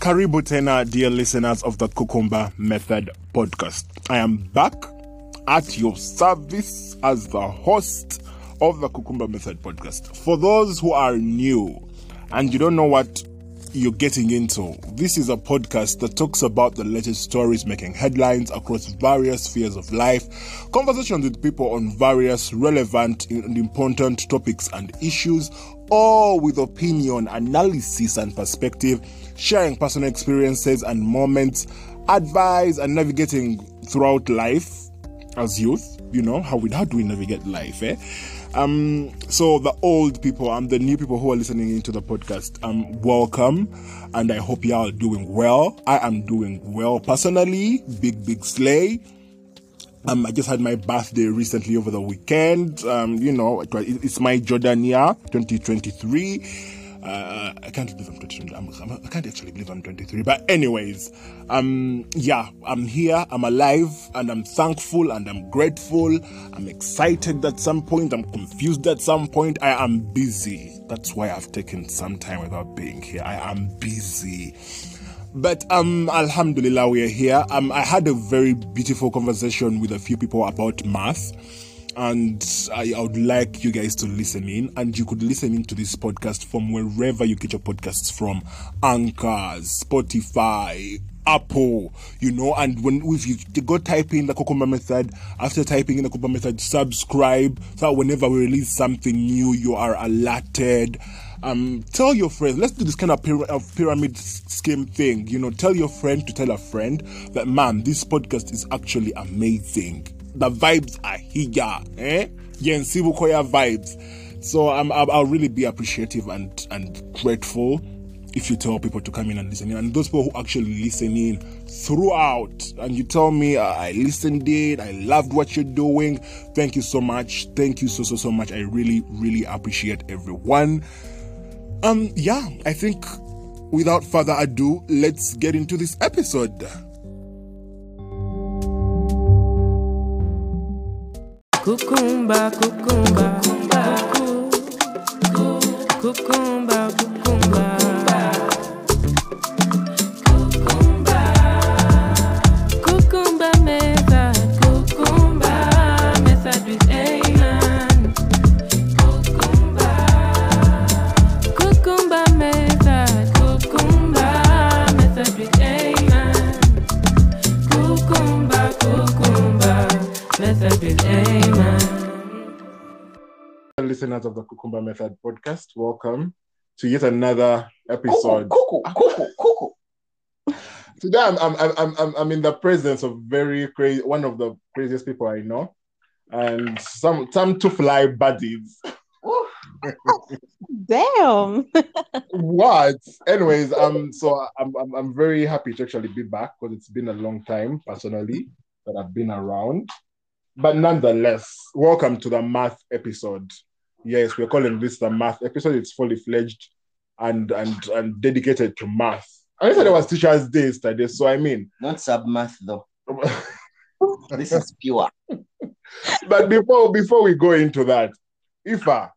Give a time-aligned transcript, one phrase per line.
[0.00, 3.84] Karibu tena, dear listeners of the Cucumber Method podcast.
[4.08, 4.72] I am back
[5.48, 8.22] at your service as the host
[8.60, 10.16] of the Cucumber Method podcast.
[10.16, 11.84] For those who are new
[12.30, 13.24] and you don't know what
[13.72, 18.52] you're getting into, this is a podcast that talks about the latest stories making headlines
[18.52, 20.28] across various spheres of life,
[20.70, 25.50] conversations with people on various relevant and important topics and issues,
[25.90, 29.00] all with opinion, analysis, and perspective,
[29.36, 31.66] sharing personal experiences and moments,
[32.08, 34.88] advice, and navigating throughout life
[35.36, 36.00] as youth.
[36.12, 37.96] You know, how, we, how do we navigate life, eh?
[38.54, 42.62] Um, so the old people and the new people who are listening into the podcast,
[42.64, 43.68] um, welcome,
[44.14, 45.78] and I hope y'all are doing well.
[45.86, 47.84] I am doing well personally.
[48.00, 49.00] Big big slay.
[50.08, 52.82] Um, I just had my birthday recently over the weekend.
[52.84, 56.46] Um, you know, it, it's my Jordan year, 2023.
[57.02, 58.56] Uh, I can't believe I'm 23.
[58.56, 60.22] I'm, I'm, I can't actually believe I'm 23.
[60.22, 61.12] But anyways,
[61.50, 63.26] um, yeah, I'm here.
[63.30, 66.18] I'm alive, and I'm thankful, and I'm grateful.
[66.54, 68.14] I'm excited at some point.
[68.14, 69.58] I'm confused at some point.
[69.60, 70.80] I am busy.
[70.88, 73.22] That's why I've taken some time without being here.
[73.26, 74.54] I am busy.
[75.34, 77.44] But um, Alhamdulillah, we are here.
[77.50, 81.32] Um, I had a very beautiful conversation with a few people about math
[81.98, 85.74] and I, I, would like you guys to listen in and you could listen into
[85.74, 88.40] this podcast from wherever you get your podcasts from
[88.84, 95.12] anchors spotify apple you know and when if you go type in the cucumber method
[95.40, 99.96] after typing in the cucumber method subscribe so whenever we release something new you are
[99.96, 100.98] alerted
[101.42, 105.50] um tell your friends let's do this kind of, of pyramid scheme thing you know
[105.50, 107.00] tell your friend to tell a friend
[107.32, 110.06] that man this podcast is actually amazing
[110.38, 111.78] the vibes are here.
[111.98, 112.28] Eh?
[112.60, 114.44] Yensibu Koya vibes.
[114.44, 117.80] So um, I'll, really be appreciative and, and grateful
[118.34, 119.76] if you tell people to come in and listen in.
[119.76, 124.80] And those people who actually listen in throughout and you tell me I listened in,
[124.80, 126.18] I loved what you're doing.
[126.54, 127.48] Thank you so much.
[127.56, 128.52] Thank you so so so much.
[128.52, 130.84] I really really appreciate everyone.
[131.82, 133.04] Um yeah, I think
[133.70, 136.58] without further ado, let's get into this episode.
[141.62, 143.96] Cucumba, cucumba, cucumba,
[146.00, 147.07] cucumba, cucumba.
[173.98, 175.70] Listeners of the Cucumber Method podcast.
[175.74, 176.32] Welcome
[176.78, 178.48] to yet another episode.
[178.48, 180.54] Cuckoo, cuckoo, cuckoo,
[181.00, 184.54] Today, I'm, I'm, I'm, I'm, I'm in the presence of very crazy, one of the
[184.72, 185.74] craziest people I know,
[186.30, 188.78] and some some to fly buddies.
[190.86, 191.66] Damn.
[192.30, 192.98] what?
[193.26, 197.08] Anyways, um, so I'm, I'm I'm very happy to actually be back because it's been
[197.08, 198.46] a long time personally
[198.86, 199.88] that I've been around.
[200.56, 203.50] But nonetheless, welcome to the math episode
[204.04, 205.76] yes, we're calling this the math episode.
[205.76, 206.68] It's fully fledged
[207.18, 209.28] and and and dedicated to math.
[209.60, 212.86] I said it was Teachers' Day yesterday, so I mean, not sub math though.
[214.30, 215.08] this is pure.
[216.28, 218.12] but before before we go into that,
[218.66, 219.10] Iffah,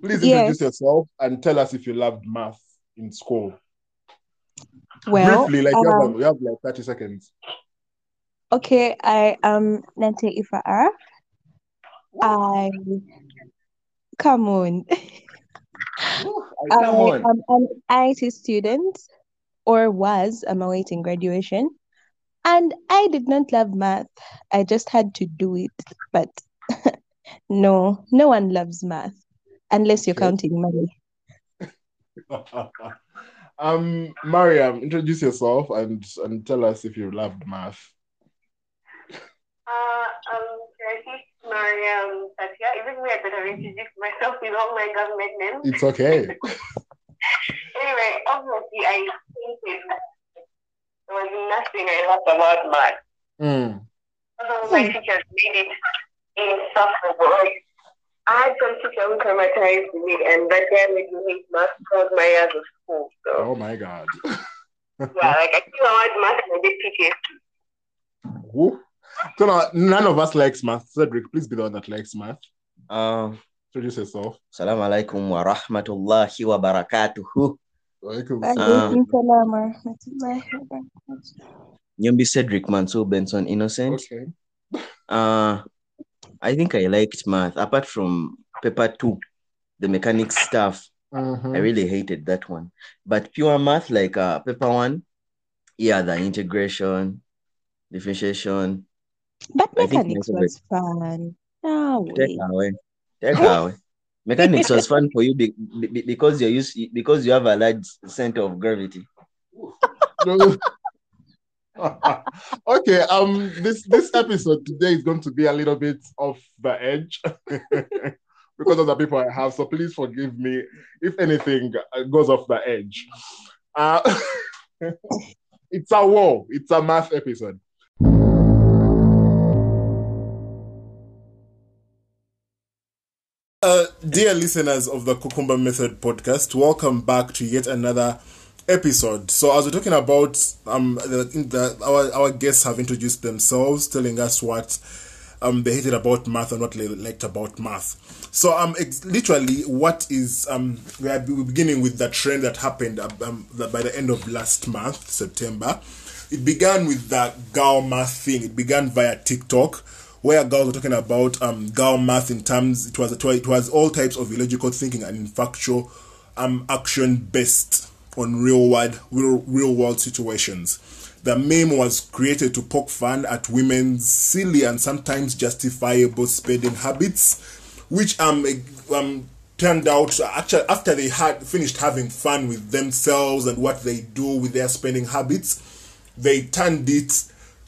[0.00, 2.60] please introduce yourself and tell us if you loved math
[2.96, 3.54] in school.
[5.06, 7.32] Well, briefly, like um, you, have, um, you have like thirty seconds.
[8.52, 10.92] Okay, I am Nante Iffah R.
[12.20, 12.70] I
[14.22, 14.84] Come on.
[16.70, 17.24] come on.
[17.26, 18.96] I'm an IT student
[19.66, 21.70] or was, I'm awaiting graduation.
[22.44, 24.06] And I did not love math.
[24.52, 25.72] I just had to do it.
[26.12, 26.28] But
[27.50, 29.14] no, no one loves math
[29.72, 30.96] unless you're counting money.
[33.58, 37.80] um, Mariam, introduce yourself and and tell us if you loved math.
[39.66, 40.58] Uh, um,
[41.48, 42.68] Mariam Satya.
[42.80, 45.62] Even me, I could have introduced myself with all my government names.
[45.64, 46.36] It's okay.
[47.82, 49.82] anyway, obviously, I thinking
[51.08, 53.00] there was nothing I loved about math.
[53.40, 53.86] Mm.
[54.40, 55.70] Although my teachers made it
[56.36, 57.48] insufferable.
[58.28, 62.10] I had some teacher who traumatized me, and that guy made me hate math throughout
[62.14, 63.08] my years of school.
[63.26, 63.32] So.
[63.38, 64.06] Oh my god.
[64.24, 64.36] yeah,
[65.10, 68.52] like I think I had math and I did PTSD.
[68.52, 68.80] Who?
[69.38, 70.88] So now, none of us likes math.
[70.88, 72.38] Cedric, please be the one that likes math.
[72.88, 73.38] Um,
[73.74, 74.36] Introduce yourself.
[74.52, 77.56] Assalamu alaikum wa rahmatullahi wa barakatuhu.
[81.98, 83.94] Nyombi Cedric Manso Benson Innocent.
[83.94, 84.26] Okay.
[85.08, 85.62] Uh,
[86.42, 89.18] I think I liked math apart from paper two,
[89.78, 90.86] the mechanics stuff.
[91.14, 91.54] Mm-hmm.
[91.54, 92.72] I really hated that one.
[93.06, 95.04] But pure math, like uh, paper one,
[95.78, 97.22] yeah, the integration,
[97.92, 98.86] differentiation.
[99.54, 101.36] But mechanics was fun.
[102.14, 102.72] Take away.
[103.20, 103.74] Take away.
[104.24, 107.84] Mechanics was fun for you be, be, because you're used because you have a large
[108.06, 109.04] center of gravity.
[112.68, 116.80] okay, um, this this episode today is going to be a little bit off the
[116.80, 117.20] edge
[118.58, 119.54] because of the people I have.
[119.54, 120.62] So please forgive me
[121.00, 121.72] if anything
[122.10, 123.08] goes off the edge.
[123.74, 124.18] Uh,
[125.70, 126.46] it's a war.
[126.50, 127.58] It's a math episode.
[133.62, 138.18] Uh, dear listeners of the Cucumber Method podcast, welcome back to yet another
[138.68, 139.30] episode.
[139.30, 140.36] So, as we're talking about,
[140.66, 144.80] um, the, the, our our guests have introduced themselves, telling us what
[145.40, 148.28] um they hated about math and what they liked about math.
[148.34, 152.98] So, um, ex- literally, what is um we are beginning with the trend that happened
[152.98, 155.80] um, by the end of last month, September.
[156.32, 158.42] It began with the girl math thing.
[158.42, 159.84] It began via TikTok
[160.22, 163.90] where girls were talking about um, girl math in terms it was it was all
[163.90, 165.90] types of illogical thinking and in factual
[166.36, 170.78] um, action based on real world real, real world situations.
[171.24, 177.40] The meme was created to poke fun at women's silly and sometimes justifiable spending habits,
[177.88, 178.44] which um,
[178.94, 179.28] um
[179.58, 184.38] turned out actually after they had finished having fun with themselves and what they do
[184.38, 185.62] with their spending habits,
[186.16, 187.24] they turned it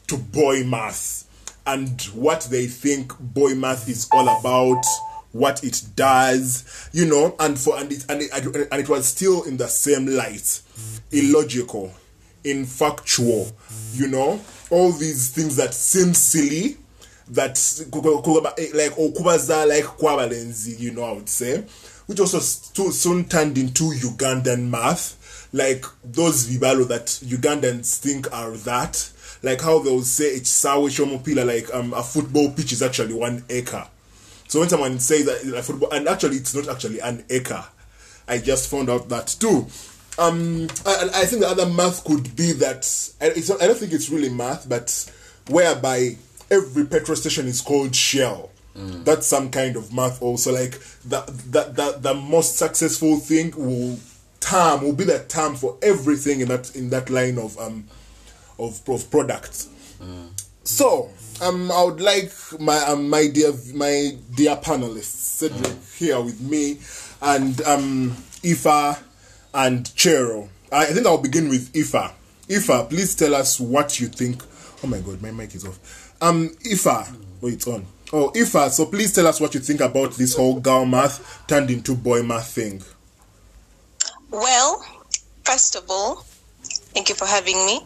[0.07, 1.24] to boy math
[1.65, 4.83] and what they think boy math is all about
[5.31, 8.31] what it does you know and for and it and it,
[8.71, 10.61] and it was still in the same light.
[11.11, 11.93] Illogical
[12.43, 13.51] infactual
[13.93, 14.39] you know
[14.69, 16.77] all these things that seem silly
[17.27, 17.57] that
[18.73, 21.63] like okubaza like kwabalenzi you know i would say
[22.07, 25.49] which also soon turned into ugandan math.
[25.53, 29.09] Like those vibalo that ugandans think are that
[29.45, 33.43] like how they'll say it's Sawi Shomopila, like um, a football pitch is actually one
[33.49, 33.87] acre.
[34.47, 37.63] So when someone says that a football, and actually it's not actually an acre,
[38.27, 39.67] I just found out that too.
[40.17, 44.09] Um, I, I think the other math could be that I, I don't think it's
[44.09, 45.11] really math, but
[45.47, 46.17] whereby
[46.49, 48.49] every petrol station is called Shell.
[48.75, 49.05] Mm.
[49.05, 50.53] That's some kind of math also.
[50.53, 53.99] Like the, the the the most successful thing will
[54.39, 57.85] term will be the term for everything in that in that line of um
[58.59, 59.69] of, of products.
[60.01, 60.29] Mm.
[60.63, 61.09] So,
[61.41, 65.97] um, I would like my um, my dear my dear panelists Cedric mm.
[65.97, 66.79] here with me,
[67.21, 68.11] and um,
[68.41, 68.99] Iffah
[69.53, 70.49] and Chero.
[70.71, 72.11] I think I'll begin with Iffah.
[72.47, 74.43] Iffah, please tell us what you think.
[74.83, 76.13] Oh my God, my mic is off.
[76.21, 77.85] Um, Iffah, oh, it's on.
[78.13, 81.71] Oh, Iffah, so please tell us what you think about this whole girl math turned
[81.71, 82.81] into boy math thing.
[84.29, 84.83] Well,
[85.43, 86.25] first of all,
[86.95, 87.81] Thank you for having me.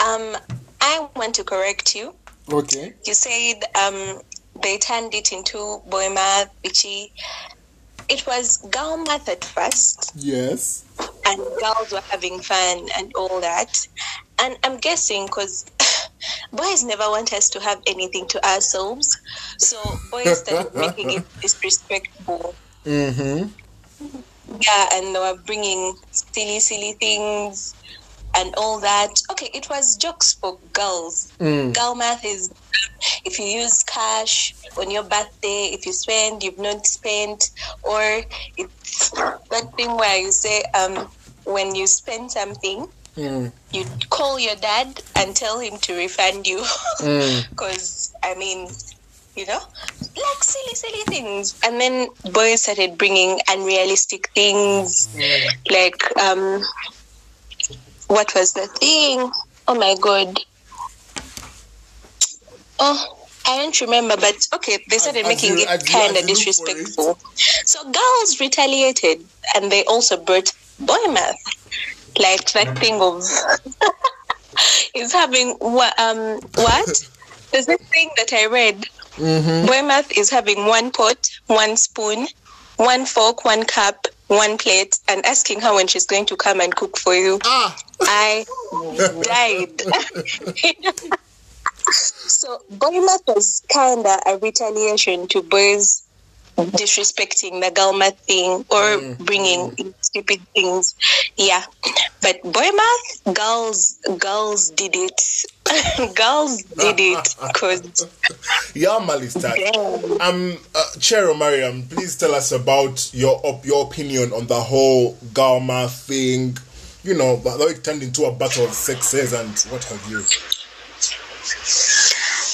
[0.00, 0.34] Um,
[0.80, 2.14] I want to correct you.
[2.50, 2.94] Okay.
[3.04, 4.22] You said um,
[4.62, 10.12] they turned it into boy math, which it was girl math at first.
[10.16, 10.86] Yes.
[11.26, 13.76] And girls were having fun and all that.
[14.40, 15.66] And I'm guessing because
[16.52, 19.18] boys never want us to have anything to ourselves.
[19.58, 19.76] So
[20.10, 22.54] boys started making it disrespectful.
[22.86, 23.48] Mm-hmm.
[24.60, 27.74] Yeah, and they were bringing silly, silly things
[28.36, 29.22] and all that.
[29.30, 31.32] Okay, it was jokes for girls.
[31.40, 31.74] Mm.
[31.74, 32.52] Girl math is
[33.24, 37.50] if you use cash on your birthday, if you spend, you've not spent,
[37.82, 38.22] or
[38.56, 41.08] it's that thing where you say, um,
[41.44, 43.52] when you spend something, mm.
[43.72, 46.58] you call your dad and tell him to refund you.
[46.98, 48.14] Because, mm.
[48.22, 48.68] I mean,
[49.36, 49.60] you know,
[50.00, 51.58] like silly, silly things.
[51.64, 55.46] And then boys started bringing unrealistic things, mm.
[55.70, 56.62] like um,
[58.08, 59.30] what was the thing?
[59.68, 60.38] Oh my god.
[62.78, 67.18] Oh, I don't remember, but okay, they started as, making you, it kind of disrespectful.
[67.34, 71.36] So girls retaliated, and they also brought boy math,
[72.18, 73.22] like that thing of
[74.94, 77.08] is having what um what?
[77.52, 78.86] There's this thing that I read.
[79.16, 79.66] Mm-hmm.
[79.66, 82.26] Boy math is having one pot, one spoon,
[82.76, 86.74] one fork, one cup, one plate, and asking her when she's going to come and
[86.74, 87.38] cook for you.
[87.44, 87.76] Ah.
[88.00, 88.44] I
[89.22, 89.80] died.
[91.92, 96.02] so boy math was kind of a retaliation to boys
[96.56, 99.18] disrespecting the Galma thing or mm.
[99.18, 100.94] bringing stupid things.
[101.36, 101.62] Yeah,
[102.22, 105.20] but boy math, girls, girls did it.
[106.14, 108.06] girls did it because.
[108.74, 109.50] yeah, Malista.
[110.20, 115.14] Um, uh, Chero Mariam, please tell us about your op- your opinion on the whole
[115.32, 116.56] Galma thing.
[117.02, 120.24] You know, that it turned into a battle of sexes and what have you.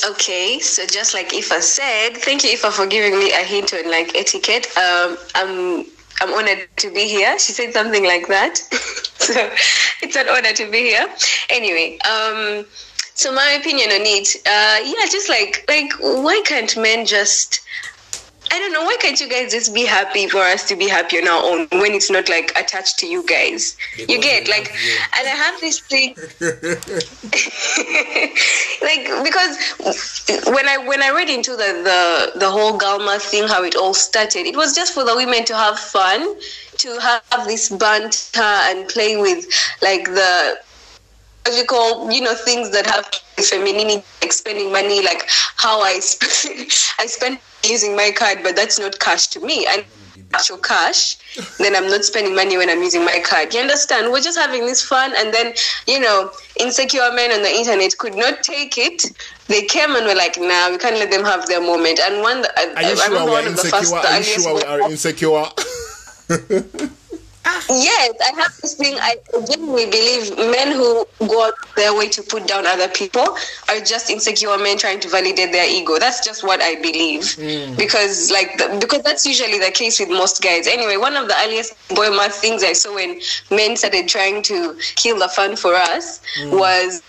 [0.04, 3.88] Okay, so just like Iffah said, thank you Iffah for giving me a hint on
[3.90, 4.66] like etiquette.
[4.76, 5.86] Um, I'm
[6.20, 7.38] I'm honored to be here.
[7.38, 8.56] She said something like that,
[9.18, 9.50] so
[10.02, 11.08] it's an honor to be here.
[11.50, 12.64] Anyway, um,
[13.14, 17.60] so my opinion on it, uh, yeah, just like like why can't men just
[18.52, 18.84] I don't know.
[18.84, 21.68] Why can't you guys just be happy for us to be happy on our own
[21.80, 23.78] when it's not like attached to you guys?
[23.96, 24.70] Because you get like,
[25.18, 26.14] and I have this thing,
[28.82, 29.56] like because
[30.48, 33.94] when I when I read into the the the whole Galma thing, how it all
[33.94, 36.36] started, it was just for the women to have fun,
[36.76, 39.46] to have this banter and play with
[39.80, 40.58] like the
[41.46, 43.06] logical, you know, things that have
[43.44, 46.60] femininity, like spending money, like how I spend,
[46.98, 49.66] I spend using my card, but that's not cash to me.
[49.68, 49.84] And
[50.34, 51.16] actual cash,
[51.58, 53.52] then I'm not spending money when I'm using my card.
[53.52, 54.10] You understand?
[54.10, 55.54] We're just having this fun, and then
[55.86, 59.04] you know, insecure men on the internet could not take it.
[59.48, 62.44] They came and were like, "Nah, we can't let them have their moment." And one,
[62.56, 63.96] are you I sure we're insecure?
[63.96, 65.44] Are you sure we are insecure?
[67.44, 68.96] Yes, I have this thing.
[69.00, 69.16] I
[69.48, 73.36] genuinely believe men who go out their way to put down other people
[73.68, 75.98] are just insecure men trying to validate their ego.
[75.98, 77.22] That's just what I believe.
[77.22, 77.76] Mm.
[77.76, 80.66] Because, like, the, because that's usually the case with most guys.
[80.66, 83.20] Anyway, one of the earliest boy math things I saw when
[83.50, 86.58] men started trying to kill the fun for us mm.
[86.58, 87.02] was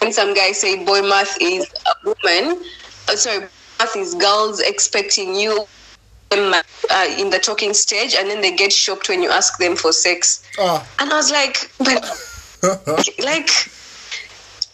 [0.00, 2.62] when some guys say boy math is a woman.
[3.08, 3.46] Oh, sorry,
[3.78, 5.66] math is girls expecting you
[6.38, 9.92] uh, in the talking stage and then they get shocked when you ask them for
[9.92, 10.42] sex.
[10.58, 10.86] Oh.
[10.98, 12.02] And I was like, but
[13.24, 13.50] like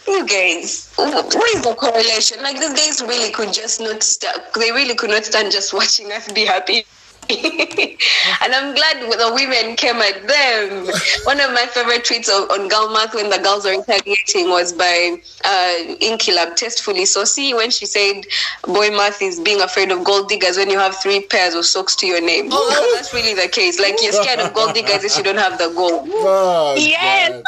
[0.06, 2.42] you guys, what is the correlation?
[2.42, 6.10] Like these guys really could just not st- they really could not stand just watching
[6.12, 6.84] us be happy.
[8.42, 10.86] and I'm glad the women came at them.
[11.24, 15.20] One of my favorite tweets on, on Galmath when the girls were interrogating was by
[15.44, 18.24] uh, Inkilab, Tastefully Saucy, when she said,
[18.62, 21.94] Boy math is being afraid of gold diggers when you have three pairs of socks
[21.96, 22.48] to your name.
[22.50, 22.92] Oh.
[22.96, 23.78] that's really the case.
[23.78, 26.08] Like, you're scared of gold diggers if you don't have the gold.
[26.30, 27.42] Oh, yes!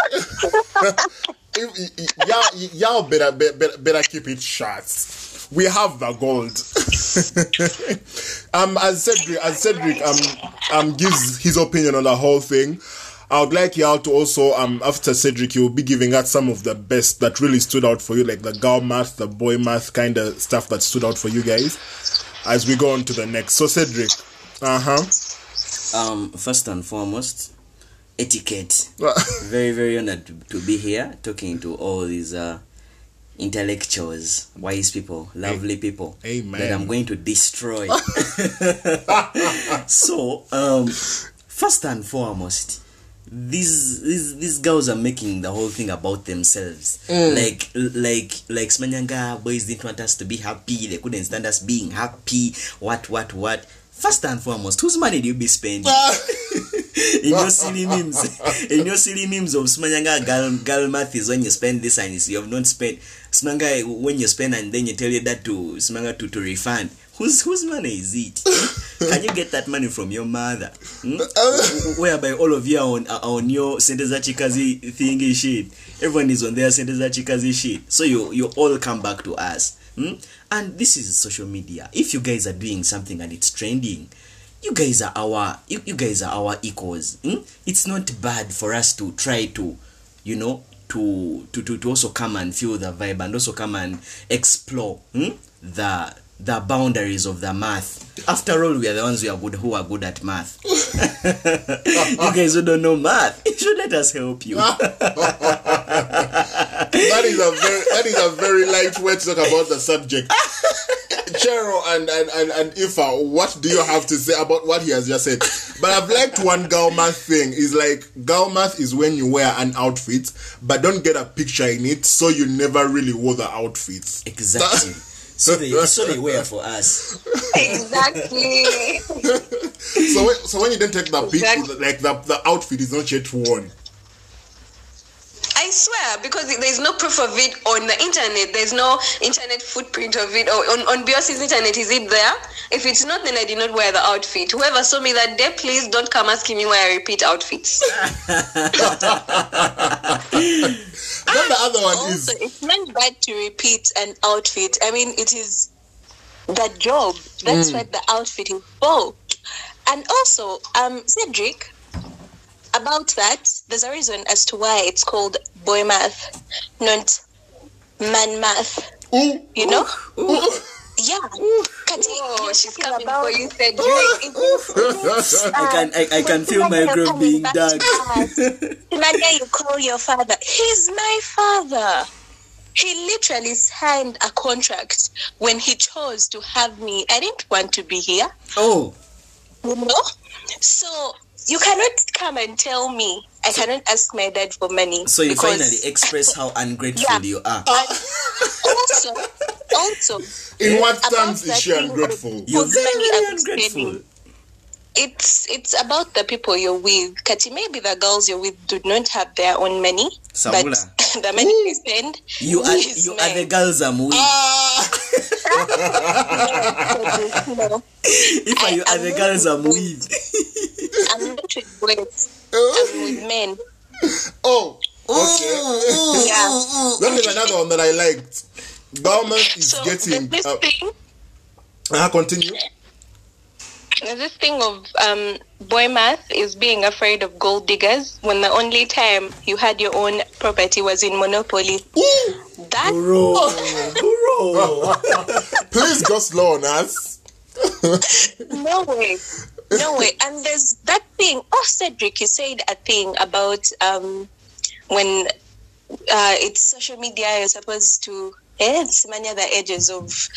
[2.26, 5.48] y'all, y'all better, better, better keep it shut.
[5.52, 6.56] we have the gold.
[8.54, 10.16] um, as Cedric, as Cedric um,
[10.72, 12.80] um gives his opinion on the whole thing,
[13.30, 16.64] I would like y'all to also um after Cedric, you'll be giving out some of
[16.64, 19.92] the best that really stood out for you, like the girl math, the boy math
[19.92, 21.78] kind of stuff that stood out for you guys.
[22.46, 24.10] As we go on to the next, so Cedric,
[24.62, 25.02] uh huh.
[25.92, 27.52] Um, first and foremost,
[28.18, 28.90] etiquette.
[29.44, 32.58] very very honored to, to be here talking to all these uh
[33.40, 36.60] intellectuals, wise people, lovely people Amen.
[36.60, 37.88] that I'm going to destroy.
[39.86, 42.82] so, um, first and foremost,
[43.32, 47.04] these these these girls are making the whole thing about themselves.
[47.08, 47.34] Mm.
[47.34, 50.88] Like like like Smanyanga boys didn't want us to be happy.
[50.88, 52.54] They couldn't stand us being happy.
[52.80, 53.66] What what what?
[53.90, 55.84] First and foremost, whose money do you be spending?
[57.22, 61.42] in your silly memes, in your silly memes of Smanyanga girl, girl math is when
[61.42, 62.98] you spend this and you have not spent
[63.30, 66.90] Smanga when you spend and then you tell you that to Smanga to, to refund.
[67.18, 68.40] Whose whose money is it?
[69.12, 70.72] Can you get that money from your mother?
[71.02, 71.18] Hmm?
[72.00, 75.66] Whereby all of you are on are on your Sendeza Chikazi thingy shit.
[76.02, 77.92] Everyone is on their Sendeza Chikazi shit.
[77.92, 79.76] So you you all come back to us.
[79.96, 80.14] Hmm?
[80.50, 81.90] And this is social media.
[81.92, 84.08] If you guys are doing something and it's trending,
[84.62, 87.18] you guys are our you, you guys are our equals.
[87.22, 87.44] Hmm?
[87.66, 89.76] It's not bad for us to try to,
[90.24, 93.74] you know, to, to, to, to also come and feel the vibe and also come
[93.74, 95.30] and explore hmm?
[95.62, 98.06] the the boundaries of the math.
[98.28, 100.58] After all, we are the ones who are good who are good at math.
[100.64, 104.56] you guys who don't know math, you should let us help you.
[104.56, 104.80] that
[107.24, 110.32] is a very that is a very light way to talk about the subject.
[111.40, 114.90] Chero and, and, and, and Iffah, what do you have to say about what he
[114.90, 115.38] has just said?
[115.80, 120.32] But I've liked one Galmath thing is like Galmath is when you wear an outfit,
[120.62, 124.22] but don't get a picture in it, so you never really wore the outfit.
[124.26, 124.92] Exactly.
[124.92, 127.24] so they so they wear for us.
[127.56, 128.98] Exactly.
[129.78, 131.40] so when, so when you don't take the exactly.
[131.40, 133.70] picture, like the, the outfit is not yet worn.
[135.60, 138.52] I I swear, because there's no proof of it on the internet.
[138.52, 140.48] There's no internet footprint of it.
[140.48, 142.32] Or on, on Beyonce's internet, is it there?
[142.72, 144.52] If it's not, then I did not wear the outfit.
[144.52, 147.80] Whoever saw me that day, please don't come asking me why I repeat outfits.
[148.26, 148.40] then
[150.32, 154.78] the other one also, is it's not bad to repeat an outfit.
[154.82, 155.70] I mean, it is
[156.46, 157.16] the job.
[157.44, 157.74] That's Mm.
[157.74, 159.14] what the outfit is for.
[159.88, 161.74] And also, um, Cedric,
[162.76, 166.20] about that, there's a reason as to why it's called boy math,
[166.80, 167.18] not
[168.00, 168.90] man math.
[169.14, 169.86] ooh, You know?
[170.20, 170.42] ooh,
[170.98, 171.18] Yeah.
[171.88, 173.84] Kati, Oh, she's coming about for you, Cedric.
[175.56, 177.82] I can I, I can feel my girl being dug.
[178.92, 180.36] Imagine you call your father.
[180.42, 182.06] He's my father.
[182.74, 187.06] He literally signed a contract when he chose to have me.
[187.10, 188.94] I didn't want to be here, Oh,
[189.64, 190.02] you know?
[190.60, 191.12] So
[191.50, 193.10] you cannot come and tell me
[193.44, 195.06] I cannot ask my dad for money.
[195.06, 197.20] so you because- finally express how ungrateful Yeah.
[197.22, 197.64] you are.
[197.66, 199.10] also,
[199.76, 200.18] also,
[200.60, 202.44] in what terms is she ungrateful?
[202.46, 204.02] You're Because very, money very ungrateful.
[204.94, 205.14] Spending.
[205.16, 207.14] it's it's about the people you're with.
[207.24, 210.86] Kati, maybe the girls you're with do not have their own money, Samula.
[210.96, 214.14] but the money they spend, You are is you are the girls I'm with.
[214.14, 214.20] No,
[218.02, 220.08] If I, you are I'm the girls I'm with- with.
[221.12, 222.28] I'm not with boys.
[222.52, 223.56] I'm with men.
[224.44, 224.78] oh,
[225.08, 226.26] okay.
[226.26, 226.62] Yeah.
[227.00, 228.44] Then there's another one that I liked.
[229.02, 230.26] Government is So getting.
[230.28, 230.90] there's this Uh, thing,
[231.92, 232.50] uh, continue.
[234.00, 235.36] There's this thing of um,
[235.68, 239.94] boy math is being afraid of gold diggers when the only time you had your
[239.94, 241.78] own property was in Monopoly.
[242.70, 243.92] That Bro,
[244.52, 245.64] bro.
[245.70, 247.20] Please go slow on us.
[248.50, 249.16] no way.
[249.72, 250.10] No way.
[250.22, 251.40] And there's that thing.
[251.52, 254.28] Oh, Cedric, you said a thing about um,
[254.88, 255.26] when
[255.90, 260.28] uh, it's social media, you're supposed to eh, many the edges of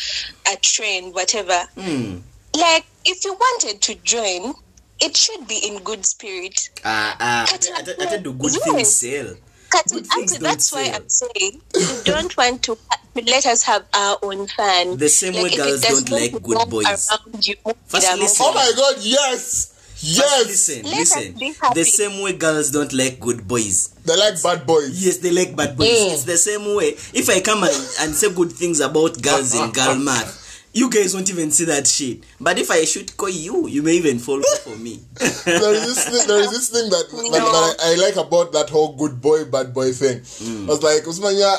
[0.52, 1.66] a trend, whatever.
[1.76, 2.18] Hmm.
[2.56, 4.54] Like, if you wanted to join,
[5.00, 6.58] it should be in good spirit.
[6.84, 7.46] Ah, ah.
[7.50, 8.62] I, I, I good Yes.
[8.64, 9.34] things sell.
[9.70, 10.94] Cut Good things don't That's why sell.
[10.94, 12.78] I'm saying you don't want to
[13.16, 14.96] let us have our own fun.
[14.98, 16.86] The same way girls don't like good boys.
[16.86, 18.46] around you, First listen.
[18.48, 19.70] Oh my god, yes!
[19.94, 20.46] First, Yes!
[20.46, 21.34] listen, Let listen.
[21.74, 23.88] The same way girls don't like good boys.
[24.04, 25.02] They like bad boys.
[25.02, 25.88] Yes, they like bad boys.
[25.88, 26.12] Mm.
[26.12, 26.88] It's the same way.
[27.14, 30.43] If I come and, and say good things about girls in girl math,
[30.74, 32.24] you guys won't even see that shit.
[32.40, 35.00] But if I should call you, you may even fall for me.
[35.18, 38.52] there is this thing, there is this thing that, that, that I, I like about
[38.52, 40.18] that whole good boy bad boy thing.
[40.18, 41.56] I was like, Usmanya,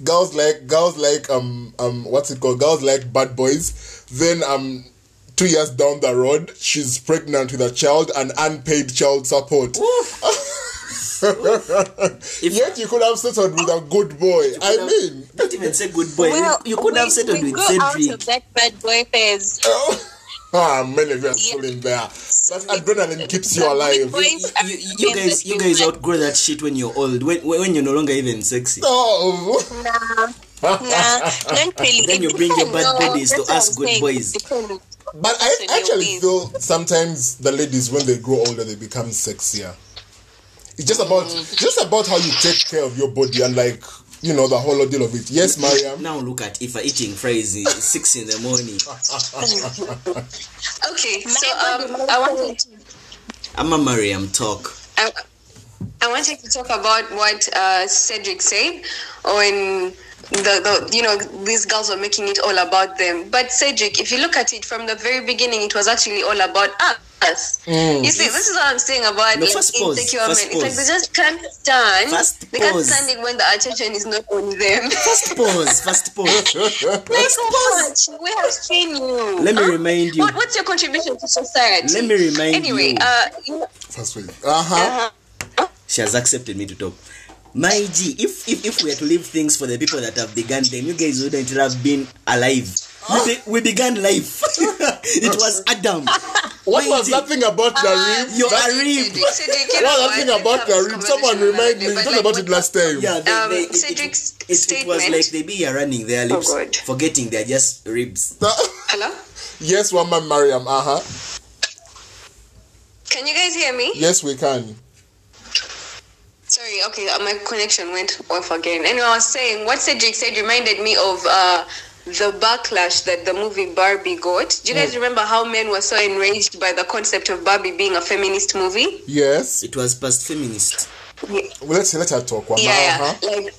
[0.00, 2.60] y- girls like girls like um um what's it called?
[2.60, 4.04] Girls like bad boys.
[4.12, 4.84] Then um
[5.34, 9.76] two years down the road, she's pregnant with a child and unpaid child support.
[12.42, 14.44] Yet you could have settled with a good boy.
[14.60, 16.30] I have- mean, Don't even say good boy.
[16.30, 18.14] Well, you, you could have we- settled we with go out Cedric.
[18.14, 19.60] of that bad boy phase.
[20.54, 21.98] ah, many of you are still in there.
[22.00, 24.10] That adrenaline keeps you alive.
[24.12, 27.22] Boys You, you, you guys, you guys outgrow that shit when you're old.
[27.22, 28.80] When when you're no longer even sexy.
[28.80, 29.58] No.
[29.82, 32.06] Nah, nah, don't really.
[32.06, 34.00] Then you bring your depends, bad no, bodies to that's what us good saying.
[34.00, 34.32] boys.
[35.14, 39.74] But I So actually feel sometimes the ladies when they grow older they become sexier.
[40.78, 43.82] It's just about just about how you take care of your body and like
[44.22, 45.30] you know the whole ordeal of it.
[45.30, 46.02] Yes, Mariam.
[46.02, 48.78] Now look at if I eating fries in six in the morning.
[50.92, 52.68] Okay, so um, I wanted to,
[53.56, 54.72] I'm a Mariam talk.
[54.96, 55.10] I,
[56.00, 58.82] I wanted to talk about what uh, Cedric said
[59.24, 59.92] when
[60.32, 63.28] the, the you know these girls were making it all about them.
[63.30, 66.40] But Cedric, if you look at it from the very beginning, it was actually all
[66.40, 67.60] about us.
[67.68, 70.30] You see, this is what I'm saying about No, in- first insecure men.
[70.30, 72.10] It's like they just can't stand.
[72.10, 72.88] First they can't pause.
[72.92, 74.90] stand it when the attention is not on them.
[74.90, 76.54] First pause, first pause.
[76.56, 77.44] like so
[78.10, 78.20] much.
[78.22, 79.38] We have seen you.
[79.40, 79.70] Let me Huh?
[79.72, 80.22] remind you.
[80.22, 81.94] What, what's your contribution to society?
[81.94, 82.96] Let me remind anyway, you.
[83.00, 84.24] uh, you know, First way.
[84.44, 85.10] Uh huh.
[85.86, 86.94] She has accepted me to talk.
[87.54, 90.34] My G, if, if if we are to leave things for the people that have
[90.34, 92.64] begun them, you guys wouldn't have been alive.
[93.12, 94.40] We, be, we began life.
[95.04, 96.06] it was Adam.
[96.64, 98.28] What was that thing about the rib?
[98.38, 99.12] You're That- a rib.
[99.12, 101.02] Cedric, Cedric, you know What was that thing about the this rib?
[101.02, 101.84] Someone conversation remind me.
[101.86, 102.96] another We talked about it last time.
[103.02, 106.06] Yeah, they, Um, they, it, Cedric's it, it, it was like they be are running
[106.06, 106.74] their lips, God.
[106.76, 108.38] forgetting they're just ribs.
[108.40, 109.10] Hello?
[109.60, 110.64] yes, one man, Mariam.
[110.66, 111.00] Uh huh.
[113.10, 113.92] Can you guys hear me?
[113.96, 114.76] Yes, we can.
[116.52, 118.84] Sorry, okay, uh, my connection went off again.
[118.84, 121.64] Anyway, I was saying what Cedric said reminded me of uh,
[122.04, 124.60] the backlash that the movie Barbie got.
[124.62, 124.82] Do you Mm.
[124.84, 128.54] guys remember how men were so enraged by the concept of Barbie being a feminist
[128.54, 129.00] movie?
[129.06, 129.62] Yes.
[129.62, 130.88] It was past feminist.
[131.26, 132.44] well, let's let her talk.
[132.50, 132.98] Yeah, yeah.
[133.00, 133.30] Uh-huh.
[133.30, 133.54] like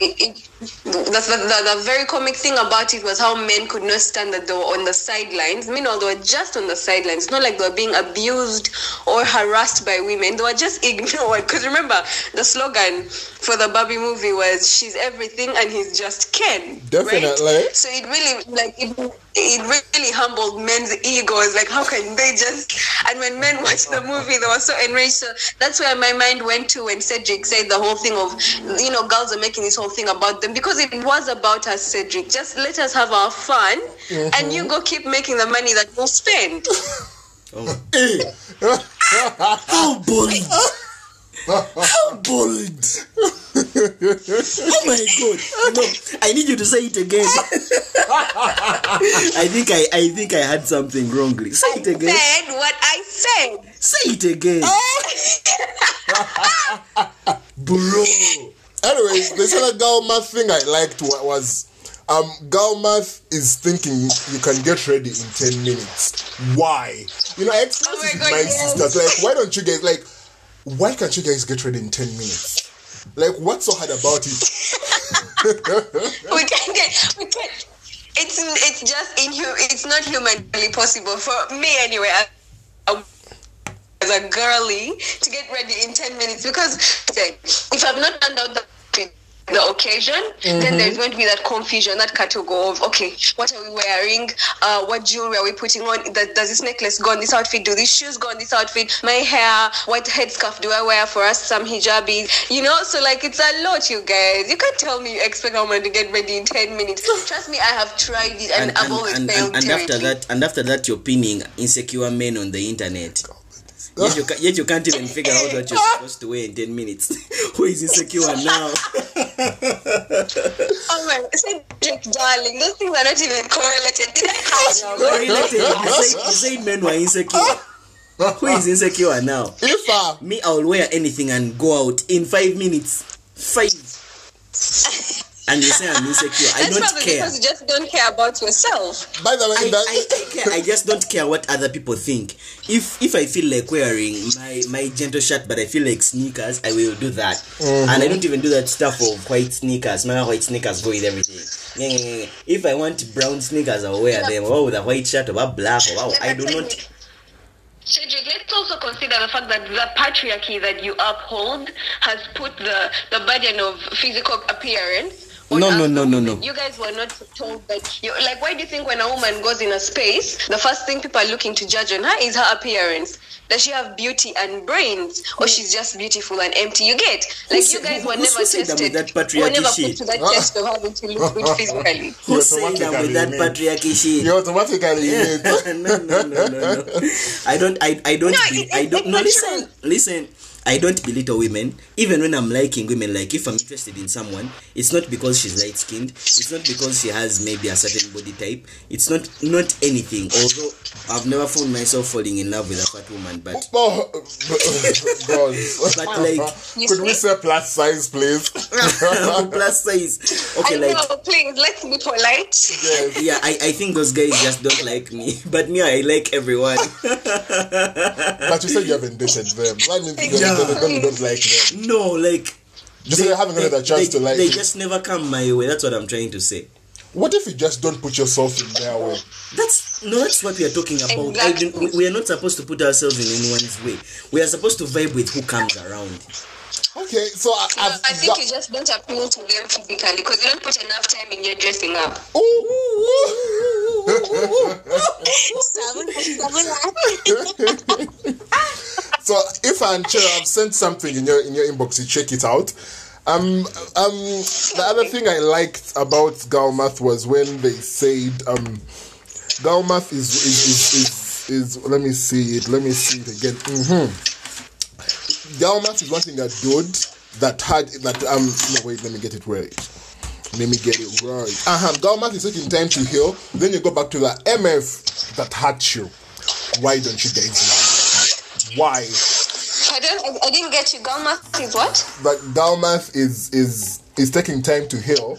[0.00, 4.00] it, it, the, the, the, very comic thing about it was how men could not
[4.00, 5.68] stand that they were on the sidelines.
[5.68, 7.24] Meanwhile, they were just on the sidelines.
[7.24, 8.70] It's not like they were being abused
[9.06, 10.36] or harassed by women.
[10.36, 11.42] They were just ignored.
[11.42, 12.00] Because remember,
[12.34, 17.44] the slogan for the Barbie movie was "She's everything and he's just Ken." Definitely.
[17.44, 17.74] Right?
[17.74, 18.94] So it really like it,
[19.34, 21.54] it really humbled men's egos.
[21.54, 22.72] Like, how can they just?
[23.10, 25.14] And when men watched the movie, they were so enraged.
[25.14, 25.26] So
[25.58, 28.38] that's where my mind went to when Cedric said the whole thing of,
[28.80, 31.82] you know, girls are making this whole thing about them because it was about us,
[31.82, 32.28] Cedric.
[32.30, 34.30] Just let us have our fun, mm-hmm.
[34.34, 36.66] and you go keep making the money that we'll spend.
[37.54, 37.80] oh.
[37.92, 38.20] Hey.
[39.12, 40.32] How bold!
[41.46, 42.84] How bold!
[43.54, 45.38] oh my god!
[45.76, 45.82] No,
[46.22, 47.26] I need you to say it again.
[48.08, 51.50] I think I, I think I had something wrongly.
[51.50, 52.10] Say it again.
[52.10, 53.74] I Said what I said.
[53.74, 54.62] Say it again.
[57.58, 58.04] Bro.
[58.84, 61.68] Anyways, this other girl math thing I liked was
[62.08, 66.36] um girl math is thinking you can get ready in 10 minutes.
[66.56, 67.04] Why?
[67.36, 68.74] You know, I expressed oh my, God, my yes.
[68.74, 70.04] sisters like why don't you guys like
[70.78, 73.06] why can't you guys get ready in 10 minutes?
[73.16, 74.34] Like what's so hard about it?
[76.34, 77.48] we can get we can
[78.16, 82.10] it's it's just inhu- it's not humanly possible for me anyway.
[84.02, 88.54] As a girly to get ready in 10 minutes because if I've not done out
[88.54, 88.64] the
[89.46, 90.60] the occasion, mm-hmm.
[90.60, 94.30] then there's going to be that confusion, that category of okay, what are we wearing?
[94.62, 95.98] Uh, what jewelry are we putting on?
[96.12, 97.64] Does this necklace go on this outfit?
[97.64, 99.00] Do these shoes go on this outfit?
[99.02, 101.42] My hair, what headscarf do I wear for us?
[101.42, 102.82] Some hijabi, you know.
[102.82, 104.50] So like it's a lot, you guys.
[104.50, 107.02] You can't tell me you expect a woman to get ready in ten minutes.
[107.26, 109.56] Trust me, I have tried it and, and I've always and, failed.
[109.56, 113.22] And, and after that, and after that, you're pinning insecure men on the internet.
[113.96, 116.74] Yet you, yet you can't even figure out what you're supposed to wear in 10
[116.74, 117.14] minutes.
[117.56, 118.72] Who is insecure now?
[120.90, 124.08] oh my, Cedric, darling, those things are not even correlated.
[124.96, 125.60] correlated.
[125.60, 127.38] You say, you say men were insecure.
[128.18, 129.54] Who is insecure now?
[129.60, 133.02] If uh, me, I'll wear anything and go out in five minutes.
[133.34, 133.72] Five
[135.52, 136.48] and you say I'm insecure.
[136.56, 137.16] I That's don't care.
[137.16, 139.22] Because you just don't care about yourself.
[139.22, 139.86] By the way, I, that...
[139.88, 140.52] I, I, care.
[140.54, 142.34] I just don't care what other people think.
[142.68, 146.62] If if I feel like wearing my my gentle shirt, but I feel like sneakers,
[146.64, 147.36] I will do that.
[147.36, 147.90] Mm-hmm.
[147.90, 150.06] And I don't even do that stuff of white sneakers.
[150.06, 152.28] My white sneakers go with everything.
[152.46, 154.44] If I want brown sneakers, I'll wear them.
[154.44, 155.82] Or with a white shirt or a black.
[155.96, 156.88] Or I do not.
[157.84, 161.68] Cedric, let's also consider the fact that the patriarchy that you uphold
[162.00, 166.40] has put the, the burden of physical appearance no, no, no, no, no.
[166.40, 168.02] You guys were not told that.
[168.02, 170.86] You, like, why do you think when a woman goes in a space, the first
[170.86, 173.18] thing people are looking to judge on her is her appearance?
[173.48, 176.84] Does she have beauty and brains, or she's just beautiful and empty?
[176.84, 178.92] You get like you guys were never tested.
[178.94, 182.14] That with patriarchy were never put to that test of having to look good physically.
[182.24, 184.24] Who said that with that patriarchy shit?
[184.24, 185.36] You automatically yeah.
[185.44, 186.84] no, no, no, no, no.
[187.46, 187.76] I don't.
[187.82, 188.32] I, I don't.
[188.32, 189.06] No, be, it, I don't.
[189.06, 190.28] No, listen, listen.
[190.64, 193.12] I don't belittle women, even when I'm liking women.
[193.12, 196.10] Like if I'm interested in someone, it's not because she's light skinned.
[196.10, 198.66] It's not because she has maybe a certain body type.
[198.88, 200.30] It's not not anything.
[200.30, 200.70] Although
[201.10, 204.08] I've never found myself falling in love with a fat woman, but oh,
[205.96, 208.48] but like, could we say plus size, please?
[208.50, 210.56] plus size.
[210.58, 212.54] Okay, I like know, please let's be polite.
[212.82, 213.20] Yes.
[213.22, 216.78] Yeah, I, I think those guys just don't like me, but me I like everyone.
[217.02, 219.76] but you said you haven't dated them.
[219.76, 220.51] That means you yeah.
[220.56, 221.86] Don't, don't like them.
[221.86, 222.54] No, like
[223.04, 224.36] just they, haven't had a chance they, to like.
[224.36, 224.50] They you.
[224.52, 225.66] just never come my way.
[225.66, 226.68] That's what I'm trying to say.
[227.12, 229.16] What if you just don't put yourself in their way?
[229.54, 231.36] That's no, that's what we are talking about.
[231.36, 231.88] Exactly.
[231.88, 233.98] I, we are not supposed to put ourselves in anyone's way.
[234.32, 236.26] We are supposed to vibe with who comes around.
[236.94, 240.50] Okay, so I, no, I think you just don't appeal to them physically because you
[240.50, 242.18] don't put enough time in your dressing up.
[249.20, 252.44] so if I'm sure I've sent something in your in your inbox, you check it
[252.44, 252.74] out.
[253.26, 253.64] Um,
[253.96, 254.12] um,
[254.76, 258.76] the other thing I liked about Galmath was when they said um,
[259.64, 262.68] Galmath is is, is is is let me see it.
[262.68, 263.54] Let me see it again.
[263.54, 264.41] Mm-hmm.
[265.58, 266.94] Galmath is wanting a dude
[267.40, 269.74] that had that um no wait let me get it right.
[270.58, 271.48] Let me get it right.
[271.66, 271.92] Uh-huh.
[271.94, 273.34] Galmath is taking time to heal.
[273.54, 276.10] Then you go back to the MF that hurt you.
[276.80, 278.82] Why don't you get know?
[278.82, 279.06] Why?
[279.92, 280.44] I don't.
[280.44, 281.00] I didn't get you.
[281.00, 282.06] Galmath is what?
[282.22, 285.38] But Galmath is is is taking time to heal.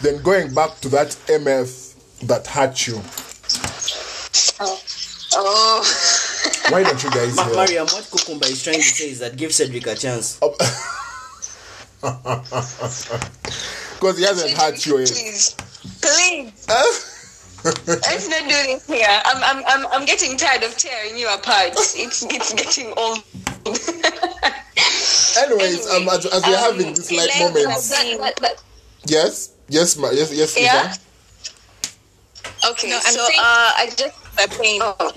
[0.00, 3.00] Then going back to that MF that hurt you.
[4.60, 4.80] Oh.
[5.34, 6.18] Oh.
[6.70, 7.54] Why don't you guys heal?
[7.54, 10.38] Mariam, what Kukumba is trying to say is that give Cedric a chance.
[10.42, 10.54] Oh.
[13.94, 15.08] Because he hasn't had you yet.
[15.08, 15.54] Please,
[16.02, 16.66] please.
[17.86, 19.06] Let's not do this here.
[19.24, 21.68] I'm, I'm, I'm, I'm getting tired of tearing you apart.
[21.76, 23.22] It's, it's getting old.
[25.38, 27.88] Anyways, um, as, as we're Um, having this light let's- moments.
[27.90, 28.62] that- that- that-
[29.06, 30.84] Yes, yes, ma, yes, yes, Yeah.
[30.84, 30.98] Eva.
[32.72, 34.80] Okay, No, I'm so saying- uh, I just the pain.
[34.82, 35.12] Oh,